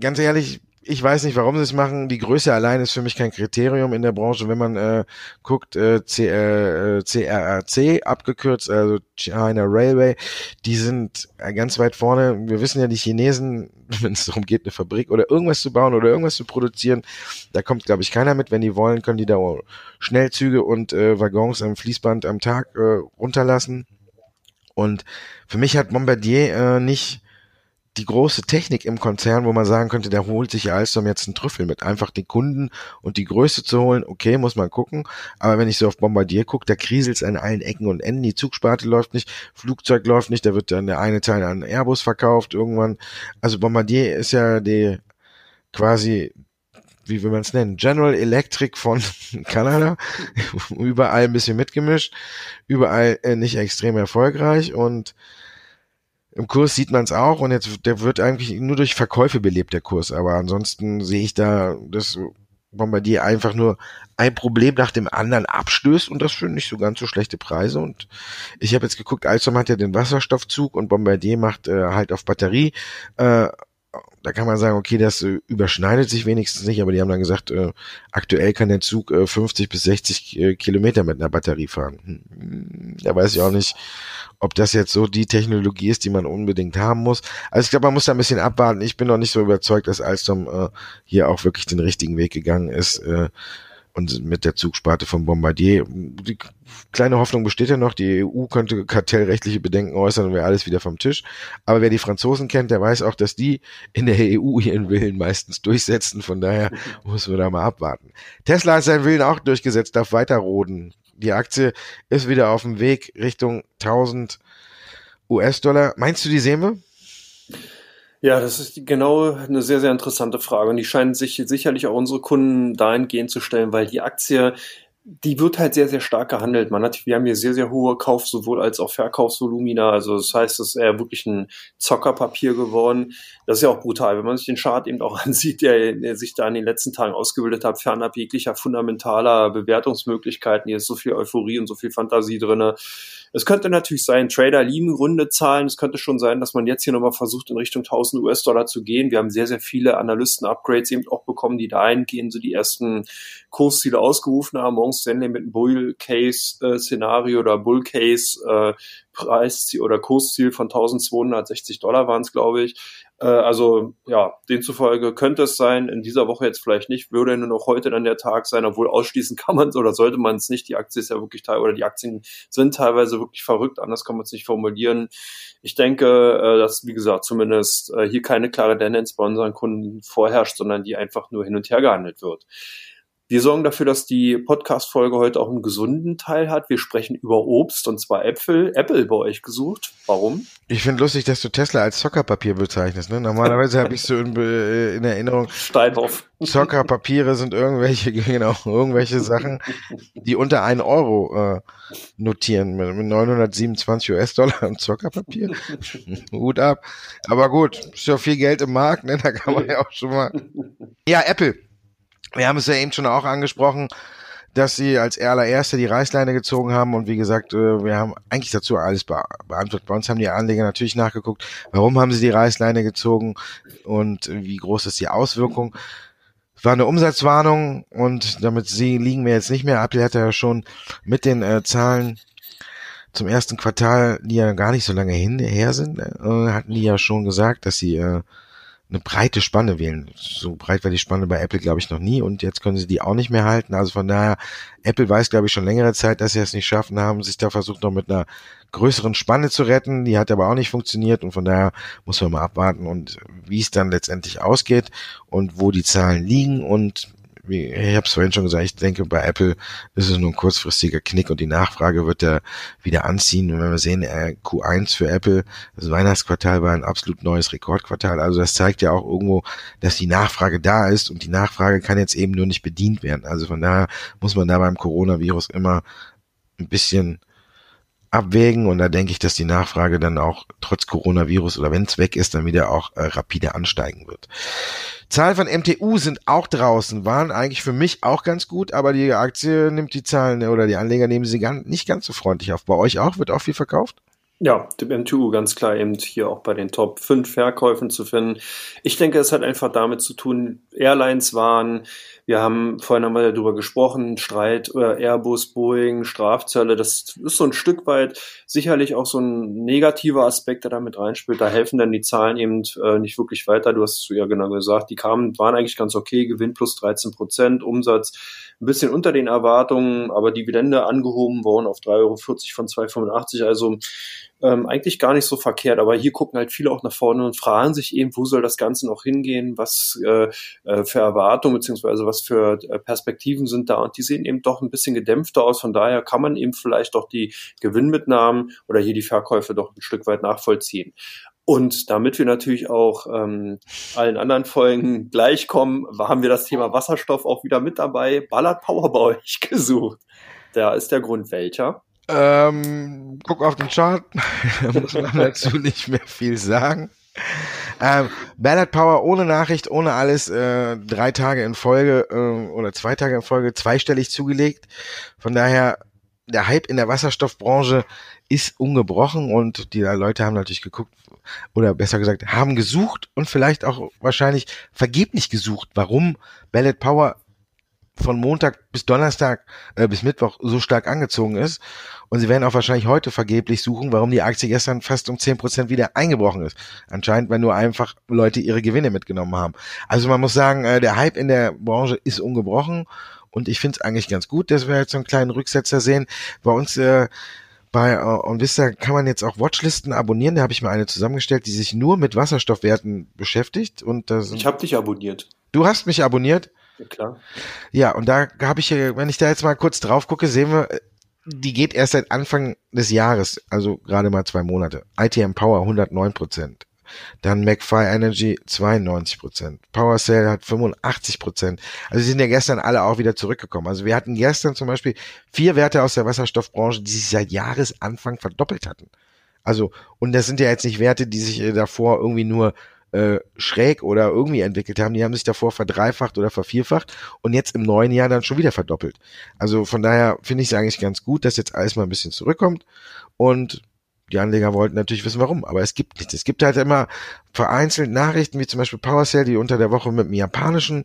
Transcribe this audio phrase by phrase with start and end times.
[0.00, 2.08] ganz ehrlich, ich weiß nicht, warum sie es machen.
[2.08, 4.48] Die Größe allein ist für mich kein Kriterium in der Branche.
[4.48, 5.04] Wenn man äh,
[5.42, 10.16] guckt, äh, C, äh, CRRC abgekürzt, also China Railway,
[10.64, 12.48] die sind äh, ganz weit vorne.
[12.48, 13.68] Wir wissen ja, die Chinesen,
[14.00, 17.02] wenn es darum geht, eine Fabrik oder irgendwas zu bauen oder irgendwas zu produzieren,
[17.52, 18.50] da kommt, glaube ich, keiner mit.
[18.50, 19.36] Wenn die wollen, können die da
[19.98, 23.86] Schnellzüge und äh, Waggons am Fließband am Tag äh, runterlassen.
[24.74, 25.04] Und
[25.46, 27.20] für mich hat Bombardier äh, nicht
[27.98, 31.34] die große Technik im Konzern, wo man sagen könnte, der holt sich Alstom jetzt einen
[31.34, 31.82] Trüffel mit.
[31.82, 32.70] Einfach den Kunden
[33.02, 35.04] und die Größe zu holen, okay, muss man gucken.
[35.38, 38.22] Aber wenn ich so auf Bombardier gucke, da kriselt's an allen Ecken und Enden.
[38.22, 42.00] Die Zugsparte läuft nicht, Flugzeug läuft nicht, da wird dann der eine Teil an Airbus
[42.00, 42.98] verkauft irgendwann.
[43.40, 44.98] Also Bombardier ist ja die
[45.72, 46.32] quasi
[47.08, 49.02] wie will man es nennen, General Electric von
[49.44, 49.96] Kanada,
[50.70, 52.14] überall ein bisschen mitgemischt,
[52.66, 55.14] überall äh, nicht extrem erfolgreich und
[56.38, 59.72] im Kurs sieht man es auch und jetzt der wird eigentlich nur durch Verkäufe belebt,
[59.72, 60.12] der Kurs.
[60.12, 62.16] Aber ansonsten sehe ich da, dass
[62.70, 63.76] Bombardier einfach nur
[64.16, 67.80] ein Problem nach dem anderen abstößt und das für nicht so ganz so schlechte Preise.
[67.80, 68.06] Und
[68.60, 72.24] ich habe jetzt geguckt, Alstom hat ja den Wasserstoffzug und Bombardier macht äh, halt auf
[72.24, 72.72] Batterie.
[73.16, 73.48] Äh,
[74.22, 77.18] da kann man sagen, okay, das äh, überschneidet sich wenigstens nicht, aber die haben dann
[77.18, 77.72] gesagt, äh,
[78.12, 81.98] aktuell kann der Zug äh, 50 bis 60 äh, Kilometer mit einer Batterie fahren.
[82.04, 83.76] Hm, da weiß ich auch nicht,
[84.40, 87.22] ob das jetzt so die Technologie ist, die man unbedingt haben muss.
[87.50, 88.80] Also ich glaube, man muss da ein bisschen abwarten.
[88.80, 90.68] Ich bin noch nicht so überzeugt, dass Alstom äh,
[91.04, 93.02] hier auch wirklich den richtigen Weg gegangen ist.
[93.94, 95.84] Und mit der Zugsparte von Bombardier.
[95.88, 96.38] Die
[96.92, 100.78] kleine Hoffnung besteht ja noch, die EU könnte kartellrechtliche Bedenken äußern und wäre alles wieder
[100.78, 101.24] vom Tisch.
[101.66, 103.60] Aber wer die Franzosen kennt, der weiß auch, dass die
[103.92, 106.22] in der EU ihren Willen meistens durchsetzen.
[106.22, 106.70] Von daher
[107.04, 108.12] muss man da mal abwarten.
[108.44, 110.94] Tesla hat seinen Willen auch durchgesetzt, darf weiter roden.
[111.14, 111.72] Die Aktie
[112.08, 114.38] ist wieder auf dem Weg Richtung 1000
[115.28, 115.94] US-Dollar.
[115.96, 116.78] Meinst du, die sehen wir?
[118.20, 120.70] Ja, das ist genau eine sehr, sehr interessante Frage.
[120.70, 124.54] Und die scheinen sich sicherlich auch unsere Kunden dahingehend zu stellen, weil die Aktie,
[125.04, 126.72] die wird halt sehr, sehr stark gehandelt.
[126.72, 129.90] Man hat, wir haben hier sehr, sehr hohe Kauf- sowohl als auch Verkaufsvolumina.
[129.90, 131.46] Also das heißt, es ist eher wirklich ein
[131.78, 133.12] Zockerpapier geworden.
[133.46, 136.16] Das ist ja auch brutal, wenn man sich den Chart eben auch ansieht, der, der
[136.16, 140.68] sich da in den letzten Tagen ausgebildet hat, fernab jeglicher fundamentaler Bewertungsmöglichkeiten.
[140.68, 142.74] Hier ist so viel Euphorie und so viel Fantasie drinne
[143.32, 145.66] es könnte natürlich sein, Trader lieben runde Zahlen.
[145.66, 148.82] Es könnte schon sein, dass man jetzt hier nochmal versucht, in Richtung 1000 US-Dollar zu
[148.82, 149.10] gehen.
[149.10, 153.04] Wir haben sehr, sehr viele Analysten-Upgrades eben auch bekommen, die dahingehend so die ersten
[153.50, 154.74] Kursziele ausgerufen haben.
[154.74, 158.74] Morgen Stanley mit einem Bull-Case-Szenario oder Bull-Case äh,
[159.12, 162.76] Preisziel oder Kursziel von 1260 Dollar waren es, glaube ich.
[163.20, 167.48] Äh, also ja, demzufolge könnte es sein, in dieser Woche jetzt vielleicht nicht, würde nur
[167.48, 170.48] noch heute dann der Tag sein, obwohl ausschließen kann man es oder sollte man es
[170.48, 170.68] nicht.
[170.68, 174.16] Die Aktie ist ja wirklich teil oder die Aktien sind teilweise wirklich verrückt, anders kann
[174.16, 175.08] man es nicht formulieren.
[175.62, 180.00] Ich denke, äh, dass, wie gesagt, zumindest äh, hier keine klare Tendenz bei unseren Kunden
[180.02, 182.44] vorherrscht, sondern die einfach nur hin und her gehandelt wird.
[183.30, 186.70] Wir sorgen dafür, dass die Podcast-Folge heute auch einen gesunden Teil hat.
[186.70, 188.72] Wir sprechen über Obst und zwar Äpfel.
[188.74, 189.92] Apple bei euch gesucht.
[190.06, 190.46] Warum?
[190.66, 193.10] Ich finde lustig, dass du Tesla als Zockerpapier bezeichnest.
[193.10, 193.20] Ne?
[193.20, 195.50] Normalerweise habe ich so in, äh, in, Erinnerung.
[195.50, 196.24] Steinhoff.
[196.42, 199.58] Zockerpapiere sind irgendwelche, genau, irgendwelche Sachen,
[200.14, 201.60] die unter einen Euro äh,
[202.16, 205.50] notieren mit, mit 927 US-Dollar und Zockerpapier.
[206.32, 206.82] Hut ab.
[207.28, 209.18] Aber gut, ist ja viel Geld im Markt, ne?
[209.22, 210.32] Da kann man ja auch schon mal.
[211.06, 211.67] Ja, Apple
[212.38, 213.88] wir haben es ja eben schon auch angesprochen,
[214.54, 218.50] dass sie als allererste die Reißleine gezogen haben und wie gesagt, äh, wir haben eigentlich
[218.50, 219.86] dazu alles beantwortet.
[219.86, 223.34] Bei uns haben die Anleger natürlich nachgeguckt, warum haben sie die Reißleine gezogen
[223.84, 225.74] und wie groß ist die Auswirkung.
[226.62, 229.82] War eine Umsatzwarnung und damit sie liegen wir jetzt nicht mehr.
[229.82, 230.64] Apple hatte ja schon
[231.04, 232.18] mit den äh, Zahlen
[233.12, 236.02] zum ersten Quartal, die ja gar nicht so lange hin, her sind, äh,
[236.52, 238.22] hatten die ja schon gesagt, dass sie äh,
[238.90, 240.10] eine breite Spanne wählen.
[240.16, 242.86] So breit war die Spanne bei Apple, glaube ich, noch nie und jetzt können sie
[242.86, 243.74] die auch nicht mehr halten.
[243.74, 244.38] Also von daher,
[244.82, 247.50] Apple weiß, glaube ich, schon längere Zeit, dass sie es nicht schaffen haben, sich da
[247.50, 248.24] versucht noch mit einer
[248.72, 250.06] größeren Spanne zu retten.
[250.06, 251.72] Die hat aber auch nicht funktioniert und von daher
[252.06, 254.90] muss man mal abwarten und wie es dann letztendlich ausgeht
[255.28, 257.12] und wo die Zahlen liegen und
[257.48, 259.56] wie, ich habe es vorhin schon gesagt, ich denke, bei Apple
[259.94, 262.40] ist es nur ein kurzfristiger Knick und die Nachfrage wird ja
[262.82, 263.50] wieder anziehen.
[263.50, 265.44] Und wenn wir sehen, äh, Q1 für Apple,
[265.76, 268.20] das Weihnachtsquartal war ein absolut neues Rekordquartal.
[268.20, 269.42] Also das zeigt ja auch irgendwo,
[269.80, 273.24] dass die Nachfrage da ist und die Nachfrage kann jetzt eben nur nicht bedient werden.
[273.26, 273.88] Also von daher
[274.20, 275.82] muss man da beim Coronavirus immer
[276.58, 277.20] ein bisschen
[278.10, 281.98] abwägen und da denke ich, dass die Nachfrage dann auch trotz Coronavirus oder wenn es
[281.98, 284.28] weg ist, dann wieder auch äh, rapide ansteigen wird.
[285.08, 289.12] Zahlen von MTU sind auch draußen, waren eigentlich für mich auch ganz gut, aber die
[289.12, 292.64] Aktie nimmt die Zahlen oder die Anleger nehmen sie ganz, nicht ganz so freundlich auf.
[292.64, 293.18] Bei euch auch?
[293.18, 293.96] Wird auch viel verkauft?
[294.40, 298.38] Ja, dem MTU ganz klar eben hier auch bei den Top 5 Verkäufen zu finden.
[298.84, 301.82] Ich denke, es hat einfach damit zu tun, Airlines waren
[302.28, 306.76] wir haben vorhin einmal darüber gesprochen, Streit über Airbus, Boeing, Strafzölle.
[306.76, 311.40] Das ist so ein Stück weit sicherlich auch so ein negativer Aspekt, der damit reinspielt.
[311.40, 313.72] Da helfen dann die Zahlen eben äh, nicht wirklich weiter.
[313.72, 316.26] Du hast es ja genau gesagt, die kamen, waren eigentlich ganz okay.
[316.26, 318.12] Gewinn plus 13 Prozent, Umsatz
[318.60, 323.44] ein bisschen unter den Erwartungen, aber Dividende angehoben worden auf 3,40 Euro von 2,85.
[323.44, 323.78] Also
[324.42, 327.36] ähm, eigentlich gar nicht so verkehrt, aber hier gucken halt viele auch nach vorne und
[327.36, 330.28] fragen sich eben, wo soll das Ganze noch hingehen, was äh,
[330.64, 334.62] äh, für Erwartungen beziehungsweise was für äh, Perspektiven sind da und die sehen eben doch
[334.62, 338.94] ein bisschen gedämpfter aus, von daher kann man eben vielleicht doch die Gewinnmitnahmen oder hier
[338.94, 340.94] die Verkäufe doch ein Stück weit nachvollziehen.
[341.44, 343.58] Und damit wir natürlich auch ähm,
[343.96, 348.20] allen anderen Folgen gleichkommen, haben wir das Thema Wasserstoff auch wieder mit dabei.
[348.20, 349.98] Ballard Power bei euch gesucht.
[350.52, 351.84] Da ist der Grund welcher?
[352.08, 354.02] Ähm, guck auf den Chart,
[354.62, 356.90] da muss man dazu nicht mehr viel sagen.
[357.80, 362.96] Ähm, Ballard Power ohne Nachricht, ohne alles, äh, drei Tage in Folge äh, oder zwei
[362.96, 364.66] Tage in Folge zweistellig zugelegt.
[365.18, 365.78] Von daher,
[366.26, 367.84] der Hype in der Wasserstoffbranche
[368.28, 370.92] ist ungebrochen und die Leute haben natürlich geguckt,
[371.54, 376.16] oder besser gesagt, haben gesucht und vielleicht auch wahrscheinlich vergeblich gesucht, warum
[376.52, 377.16] Ballard Power
[378.00, 379.44] von Montag bis Donnerstag
[379.74, 381.60] äh, bis Mittwoch so stark angezogen ist.
[382.08, 385.36] Und sie werden auch wahrscheinlich heute vergeblich suchen, warum die Aktie gestern fast um zehn
[385.36, 386.56] Prozent wieder eingebrochen ist.
[386.88, 389.54] Anscheinend, weil nur einfach Leute ihre Gewinne mitgenommen haben.
[389.88, 392.86] Also man muss sagen, äh, der Hype in der Branche ist ungebrochen.
[393.30, 396.06] Und ich finde es eigentlich ganz gut, dass wir jetzt so einen kleinen Rücksetzer sehen.
[396.42, 397.08] Bei uns äh,
[397.72, 400.34] bei äh, OnVista kann man jetzt auch Watchlisten abonnieren.
[400.34, 403.82] Da habe ich mir eine zusammengestellt, die sich nur mit Wasserstoffwerten beschäftigt.
[403.82, 405.28] Und das, ich habe dich abonniert.
[405.52, 406.50] Du hast mich abonniert?
[406.78, 407.16] Ja, klar.
[407.72, 410.68] Ja, und da habe ich, wenn ich da jetzt mal kurz drauf gucke, sehen wir,
[411.28, 414.84] die geht erst seit Anfang des Jahres, also gerade mal zwei Monate.
[414.98, 416.66] ITM Power 109 Prozent.
[417.20, 419.60] Dann McFi Energy 92 Prozent.
[419.72, 421.60] PowerCell hat 85 Prozent.
[421.90, 423.68] Also sie sind ja gestern alle auch wieder zurückgekommen.
[423.68, 424.94] Also wir hatten gestern zum Beispiel
[425.30, 428.88] vier Werte aus der Wasserstoffbranche, die sich seit Jahresanfang verdoppelt hatten.
[429.44, 432.54] Also, und das sind ja jetzt nicht Werte, die sich äh, davor irgendwie nur
[432.92, 434.94] äh, schräg oder irgendwie entwickelt haben.
[434.94, 438.52] Die haben sich davor verdreifacht oder vervierfacht und jetzt im neuen Jahr dann schon wieder
[438.52, 438.96] verdoppelt.
[439.38, 442.12] Also von daher finde ich es eigentlich ganz gut, dass jetzt alles mal ein bisschen
[442.12, 442.64] zurückkommt
[443.16, 443.62] und
[444.12, 446.14] die Anleger wollten natürlich wissen, warum, aber es gibt nichts.
[446.14, 446.88] Es gibt halt immer
[447.32, 450.84] vereinzelt Nachrichten, wie zum Beispiel PowerCell, die unter der Woche mit einem japanischen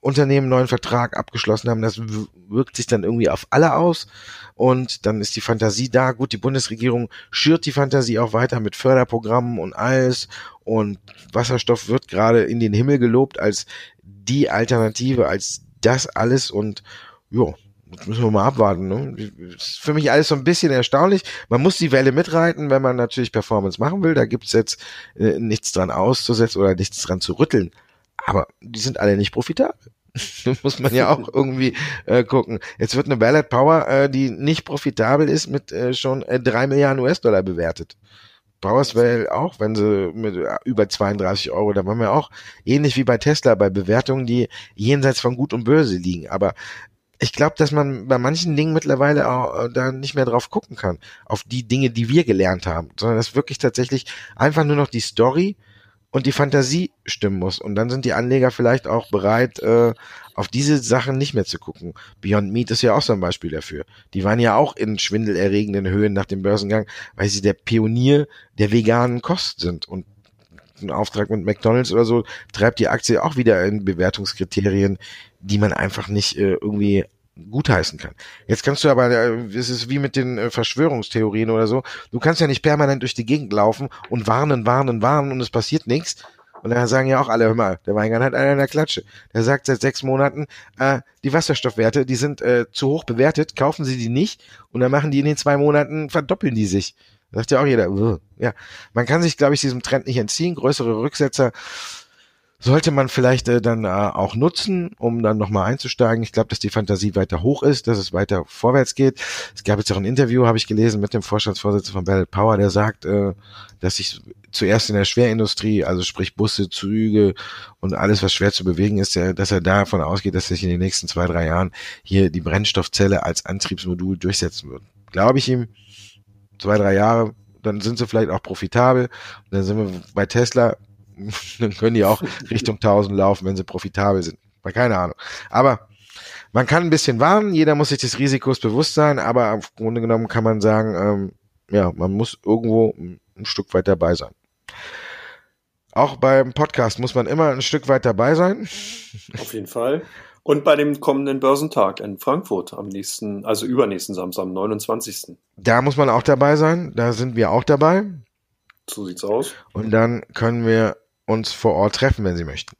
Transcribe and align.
Unternehmen 0.00 0.44
einen 0.44 0.50
neuen 0.50 0.68
Vertrag 0.68 1.16
abgeschlossen 1.16 1.70
haben. 1.70 1.82
Das 1.82 2.00
wirkt 2.48 2.76
sich 2.76 2.86
dann 2.86 3.04
irgendwie 3.04 3.30
auf 3.30 3.46
alle 3.50 3.74
aus 3.74 4.08
und 4.54 5.06
dann 5.06 5.20
ist 5.20 5.36
die 5.36 5.40
Fantasie 5.40 5.88
da. 5.88 6.12
Gut, 6.12 6.32
die 6.32 6.38
Bundesregierung 6.38 7.08
schürt 7.30 7.64
die 7.66 7.72
Fantasie 7.72 8.18
auch 8.18 8.32
weiter 8.32 8.60
mit 8.60 8.76
Förderprogrammen 8.76 9.58
und 9.58 9.74
alles 9.74 10.28
und 10.64 10.98
Wasserstoff 11.32 11.88
wird 11.88 12.08
gerade 12.08 12.42
in 12.42 12.60
den 12.60 12.72
Himmel 12.72 12.98
gelobt 12.98 13.38
als 13.38 13.66
die 14.02 14.50
Alternative, 14.50 15.28
als 15.28 15.62
das 15.80 16.06
alles 16.06 16.50
und 16.50 16.82
jo, 17.30 17.54
Müssen 18.06 18.22
wir 18.22 18.30
mal 18.30 18.44
abwarten. 18.44 18.88
Ne? 18.88 19.30
Ist 19.54 19.80
für 19.80 19.94
mich 19.94 20.10
alles 20.10 20.28
so 20.28 20.34
ein 20.34 20.44
bisschen 20.44 20.72
erstaunlich. 20.72 21.22
Man 21.48 21.62
muss 21.62 21.76
die 21.76 21.92
Welle 21.92 22.12
mitreiten, 22.12 22.70
wenn 22.70 22.82
man 22.82 22.96
natürlich 22.96 23.32
Performance 23.32 23.80
machen 23.80 24.02
will. 24.02 24.14
Da 24.14 24.24
gibt's 24.24 24.52
jetzt 24.52 24.82
äh, 25.16 25.38
nichts 25.38 25.72
dran 25.72 25.90
auszusetzen 25.90 26.60
oder 26.60 26.74
nichts 26.74 27.00
dran 27.02 27.20
zu 27.20 27.34
rütteln. 27.34 27.70
Aber 28.26 28.46
die 28.60 28.80
sind 28.80 29.00
alle 29.00 29.16
nicht 29.16 29.32
profitabel. 29.32 29.92
muss 30.62 30.78
man 30.78 30.94
ja 30.94 31.10
auch 31.10 31.28
irgendwie 31.32 31.76
äh, 32.06 32.24
gucken. 32.24 32.60
Jetzt 32.78 32.96
wird 32.96 33.06
eine 33.06 33.16
Ballot 33.16 33.48
Power, 33.48 33.88
äh, 33.88 34.10
die 34.10 34.30
nicht 34.30 34.64
profitabel 34.64 35.28
ist, 35.28 35.48
mit 35.48 35.72
äh, 35.72 35.92
schon 35.92 36.22
äh, 36.22 36.40
drei 36.40 36.66
Milliarden 36.66 37.00
US-Dollar 37.00 37.42
bewertet. 37.42 37.96
Powerswell 38.60 39.28
auch, 39.28 39.60
wenn 39.60 39.74
sie 39.74 40.10
mit 40.14 40.36
äh, 40.36 40.56
über 40.64 40.88
32 40.88 41.50
Euro, 41.50 41.72
da 41.72 41.84
waren 41.84 41.98
wir 41.98 42.12
auch 42.12 42.30
ähnlich 42.64 42.96
wie 42.96 43.04
bei 43.04 43.18
Tesla 43.18 43.54
bei 43.56 43.70
Bewertungen, 43.70 44.24
die 44.24 44.48
jenseits 44.74 45.20
von 45.20 45.36
Gut 45.36 45.52
und 45.52 45.64
Böse 45.64 45.96
liegen. 45.96 46.28
Aber 46.28 46.54
ich 47.24 47.32
glaube, 47.32 47.54
dass 47.56 47.72
man 47.72 48.06
bei 48.06 48.18
manchen 48.18 48.54
Dingen 48.54 48.74
mittlerweile 48.74 49.30
auch 49.30 49.64
äh, 49.64 49.70
da 49.72 49.92
nicht 49.92 50.14
mehr 50.14 50.26
drauf 50.26 50.50
gucken 50.50 50.76
kann, 50.76 50.98
auf 51.24 51.42
die 51.42 51.66
Dinge, 51.66 51.88
die 51.88 52.10
wir 52.10 52.24
gelernt 52.24 52.66
haben, 52.66 52.90
sondern 53.00 53.16
dass 53.16 53.34
wirklich 53.34 53.56
tatsächlich 53.56 54.04
einfach 54.36 54.62
nur 54.62 54.76
noch 54.76 54.88
die 54.88 55.00
Story 55.00 55.56
und 56.10 56.26
die 56.26 56.32
Fantasie 56.32 56.90
stimmen 57.06 57.38
muss. 57.38 57.58
Und 57.58 57.76
dann 57.76 57.88
sind 57.88 58.04
die 58.04 58.12
Anleger 58.12 58.50
vielleicht 58.50 58.86
auch 58.86 59.08
bereit, 59.08 59.58
äh, 59.60 59.94
auf 60.34 60.48
diese 60.48 60.76
Sachen 60.76 61.16
nicht 61.16 61.32
mehr 61.32 61.46
zu 61.46 61.58
gucken. 61.58 61.94
Beyond 62.20 62.52
Meat 62.52 62.70
ist 62.70 62.82
ja 62.82 62.94
auch 62.94 63.00
so 63.00 63.14
ein 63.14 63.20
Beispiel 63.20 63.50
dafür. 63.50 63.86
Die 64.12 64.22
waren 64.22 64.38
ja 64.38 64.56
auch 64.56 64.76
in 64.76 64.98
schwindelerregenden 64.98 65.88
Höhen 65.88 66.12
nach 66.12 66.26
dem 66.26 66.42
Börsengang, 66.42 66.86
weil 67.16 67.30
sie 67.30 67.40
der 67.40 67.54
Pionier 67.54 68.28
der 68.58 68.70
veganen 68.70 69.22
Kost 69.22 69.60
sind. 69.60 69.88
Und 69.88 70.04
ein 70.82 70.90
Auftrag 70.90 71.30
mit 71.30 71.44
McDonalds 71.44 71.90
oder 71.90 72.04
so 72.04 72.24
treibt 72.52 72.80
die 72.80 72.88
Aktie 72.88 73.22
auch 73.22 73.36
wieder 73.36 73.64
in 73.64 73.86
Bewertungskriterien, 73.86 74.98
die 75.40 75.58
man 75.58 75.72
einfach 75.72 76.08
nicht 76.08 76.36
äh, 76.36 76.58
irgendwie 76.60 77.06
gutheißen 77.50 77.98
kann. 77.98 78.14
Jetzt 78.46 78.62
kannst 78.62 78.84
du 78.84 78.88
aber, 78.88 79.10
äh, 79.10 79.46
es 79.54 79.68
ist 79.68 79.88
wie 79.88 79.98
mit 79.98 80.16
den 80.16 80.38
äh, 80.38 80.50
Verschwörungstheorien 80.50 81.50
oder 81.50 81.66
so, 81.66 81.82
du 82.12 82.20
kannst 82.20 82.40
ja 82.40 82.46
nicht 82.46 82.62
permanent 82.62 83.02
durch 83.02 83.14
die 83.14 83.26
Gegend 83.26 83.52
laufen 83.52 83.88
und 84.08 84.26
warnen, 84.26 84.66
warnen, 84.66 85.02
warnen 85.02 85.32
und 85.32 85.40
es 85.40 85.50
passiert 85.50 85.86
nichts 85.86 86.24
Und 86.62 86.70
da 86.70 86.86
sagen 86.86 87.08
ja 87.08 87.20
auch 87.20 87.28
alle, 87.28 87.44
hör 87.44 87.54
mal, 87.54 87.78
der 87.86 87.94
Weingart 87.94 88.22
hat 88.22 88.34
einen 88.34 88.52
in 88.52 88.58
der 88.58 88.68
Klatsche. 88.68 89.04
Der 89.34 89.42
sagt 89.42 89.66
seit 89.66 89.80
sechs 89.82 90.02
Monaten, 90.02 90.46
äh, 90.78 91.00
die 91.22 91.32
Wasserstoffwerte, 91.32 92.06
die 92.06 92.16
sind 92.16 92.40
äh, 92.40 92.66
zu 92.70 92.88
hoch 92.88 93.04
bewertet, 93.04 93.54
kaufen 93.54 93.84
Sie 93.84 93.98
die 93.98 94.08
nicht 94.08 94.42
und 94.72 94.80
dann 94.80 94.90
machen 94.90 95.10
die 95.10 95.18
in 95.18 95.26
den 95.26 95.36
zwei 95.36 95.56
Monaten, 95.56 96.08
verdoppeln 96.08 96.54
die 96.54 96.66
sich. 96.66 96.94
Sagt 97.32 97.50
ja 97.50 97.60
auch 97.60 97.66
jeder, 97.66 97.90
uh, 97.90 98.18
ja. 98.38 98.54
Man 98.92 99.06
kann 99.06 99.20
sich, 99.20 99.36
glaube 99.36 99.54
ich, 99.54 99.60
diesem 99.60 99.82
Trend 99.82 100.06
nicht 100.06 100.16
entziehen. 100.18 100.54
Größere 100.54 101.00
Rücksetzer 101.00 101.50
sollte 102.58 102.90
man 102.90 103.08
vielleicht 103.08 103.48
äh, 103.48 103.60
dann 103.60 103.84
äh, 103.84 103.88
auch 103.88 104.34
nutzen, 104.34 104.94
um 104.98 105.22
dann 105.22 105.38
nochmal 105.38 105.70
einzusteigen. 105.70 106.22
Ich 106.22 106.32
glaube, 106.32 106.48
dass 106.48 106.58
die 106.58 106.70
Fantasie 106.70 107.14
weiter 107.14 107.42
hoch 107.42 107.62
ist, 107.62 107.88
dass 107.88 107.98
es 107.98 108.12
weiter 108.12 108.44
vorwärts 108.46 108.94
geht. 108.94 109.20
Es 109.54 109.64
gab 109.64 109.78
jetzt 109.78 109.92
auch 109.92 109.96
ein 109.96 110.04
Interview, 110.04 110.46
habe 110.46 110.58
ich 110.58 110.66
gelesen, 110.66 111.00
mit 111.00 111.14
dem 111.14 111.22
Vorstandsvorsitzenden 111.22 111.92
von 111.92 112.04
Bell 112.04 112.26
Power, 112.26 112.56
der 112.56 112.70
sagt, 112.70 113.04
äh, 113.04 113.34
dass 113.80 113.96
sich 113.96 114.20
zuerst 114.50 114.88
in 114.88 114.96
der 114.96 115.04
Schwerindustrie, 115.04 115.84
also 115.84 116.02
sprich 116.02 116.36
Busse, 116.36 116.70
Züge 116.70 117.34
und 117.80 117.94
alles, 117.94 118.22
was 118.22 118.32
schwer 118.32 118.52
zu 118.52 118.64
bewegen 118.64 118.98
ist, 118.98 119.16
dass 119.16 119.50
er 119.50 119.60
davon 119.60 120.00
ausgeht, 120.00 120.34
dass 120.34 120.48
sich 120.48 120.62
in 120.62 120.70
den 120.70 120.78
nächsten 120.78 121.08
zwei, 121.08 121.26
drei 121.26 121.46
Jahren 121.46 121.72
hier 122.02 122.30
die 122.30 122.40
Brennstoffzelle 122.40 123.24
als 123.24 123.44
Antriebsmodul 123.44 124.16
durchsetzen 124.16 124.70
wird. 124.70 124.82
Glaube 125.10 125.38
ich 125.38 125.48
ihm, 125.48 125.68
zwei, 126.58 126.78
drei 126.78 126.94
Jahre, 126.94 127.34
dann 127.62 127.80
sind 127.80 127.98
sie 127.98 128.06
vielleicht 128.06 128.30
auch 128.30 128.42
profitabel. 128.42 129.04
Und 129.04 129.52
dann 129.52 129.64
sind 129.64 129.76
wir 129.76 130.02
bei 130.14 130.26
Tesla 130.26 130.76
dann 131.58 131.74
können 131.74 131.94
die 131.94 132.04
auch 132.04 132.22
Richtung 132.50 132.76
1000 132.76 133.16
laufen, 133.16 133.46
wenn 133.46 133.56
sie 133.56 133.64
profitabel 133.64 134.22
sind. 134.22 134.38
Keine 134.72 134.98
Ahnung. 134.98 135.16
Aber 135.50 135.88
man 136.52 136.66
kann 136.66 136.84
ein 136.84 136.90
bisschen 136.90 137.20
warnen, 137.20 137.54
jeder 137.54 137.74
muss 137.74 137.90
sich 137.90 137.98
des 137.98 138.18
Risikos 138.18 138.60
bewusst 138.60 138.94
sein, 138.94 139.18
aber 139.18 139.52
im 139.52 139.60
Grunde 139.76 140.00
genommen 140.00 140.28
kann 140.28 140.44
man 140.44 140.60
sagen, 140.60 140.94
ähm, 140.94 141.32
ja, 141.70 141.92
man 141.92 142.12
muss 142.12 142.38
irgendwo 142.44 142.94
ein 143.36 143.44
Stück 143.44 143.74
weit 143.74 143.88
dabei 143.88 144.14
sein. 144.14 144.32
Auch 145.92 146.16
beim 146.16 146.52
Podcast 146.52 146.98
muss 146.98 147.14
man 147.14 147.26
immer 147.26 147.50
ein 147.50 147.62
Stück 147.62 147.88
weit 147.88 148.04
dabei 148.04 148.34
sein. 148.34 148.68
Auf 149.38 149.52
jeden 149.52 149.66
Fall. 149.66 150.02
Und 150.42 150.62
bei 150.62 150.76
dem 150.76 151.00
kommenden 151.00 151.40
Börsentag 151.40 152.00
in 152.00 152.18
Frankfurt 152.18 152.74
am 152.74 152.88
nächsten, 152.88 153.44
also 153.46 153.64
übernächsten 153.64 154.14
Samstag, 154.14 154.42
am 154.42 154.52
29. 154.52 155.36
Da 155.56 155.82
muss 155.82 155.96
man 155.96 156.10
auch 156.10 156.22
dabei 156.22 156.56
sein. 156.56 156.92
Da 156.94 157.12
sind 157.12 157.34
wir 157.34 157.50
auch 157.50 157.64
dabei. 157.64 158.04
So 158.88 159.06
sieht's 159.06 159.24
aus. 159.24 159.54
Und 159.72 159.90
dann 159.90 160.22
können 160.34 160.66
wir 160.66 160.96
uns 161.26 161.52
vor 161.52 161.74
Ort 161.74 161.96
treffen, 161.96 162.24
wenn 162.24 162.36
Sie 162.36 162.44
möchten. 162.44 162.76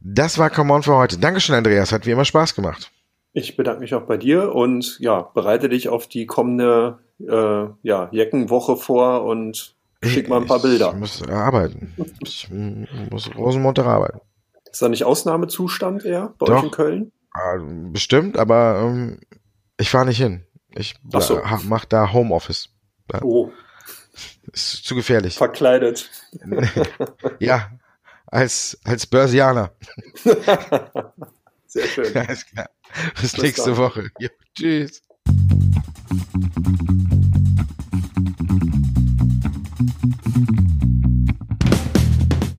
Das 0.00 0.38
war 0.38 0.50
Come 0.50 0.72
On 0.72 0.82
für 0.82 0.96
heute. 0.96 1.18
Dankeschön, 1.18 1.54
Andreas. 1.54 1.92
Hat 1.92 2.06
wie 2.06 2.10
immer 2.10 2.24
Spaß 2.24 2.54
gemacht. 2.54 2.90
Ich 3.32 3.56
bedanke 3.56 3.80
mich 3.80 3.94
auch 3.94 4.06
bei 4.06 4.16
dir 4.16 4.54
und 4.54 4.98
ja, 5.00 5.22
bereite 5.22 5.68
dich 5.68 5.88
auf 5.88 6.06
die 6.06 6.26
kommende 6.26 6.98
äh, 7.20 7.66
ja, 7.82 8.08
Jeckenwoche 8.10 8.76
vor 8.76 9.24
und 9.24 9.74
schick 10.02 10.28
mal 10.28 10.40
ein 10.40 10.46
paar 10.46 10.60
Bilder. 10.60 10.90
Ich 10.92 10.98
muss 10.98 11.28
arbeiten. 11.28 11.94
Ich 12.20 12.48
muss 13.10 13.34
Rosenmontag 13.36 13.86
arbeiten. 13.86 14.20
Ist 14.70 14.82
da 14.82 14.88
nicht 14.88 15.04
Ausnahmezustand 15.04 16.04
eher 16.04 16.34
bei 16.38 16.46
Doch. 16.46 16.58
euch 16.58 16.64
in 16.64 16.70
Köln? 16.70 17.12
Ah, 17.32 17.56
bestimmt, 17.92 18.38
aber 18.38 18.80
ähm, 18.82 19.20
ich 19.78 19.90
fahre 19.90 20.06
nicht 20.06 20.18
hin. 20.18 20.44
Ich 20.74 20.94
so. 21.18 21.40
mach 21.64 21.84
da 21.84 22.12
Homeoffice. 22.12 22.70
Oh. 23.22 23.50
Ist 24.52 24.84
zu 24.84 24.94
gefährlich. 24.94 25.36
Verkleidet. 25.36 26.10
ja, 27.38 27.70
als, 28.26 28.78
als 28.84 29.06
Börsianer. 29.06 29.72
Sehr 31.66 31.86
schön. 31.86 32.16
Alles 32.16 32.46
klar. 32.46 32.70
Bis, 33.20 33.32
Bis 33.32 33.42
nächste 33.42 33.70
dann. 33.70 33.76
Woche. 33.76 34.10
Jo, 34.18 34.28
tschüss. 34.54 35.02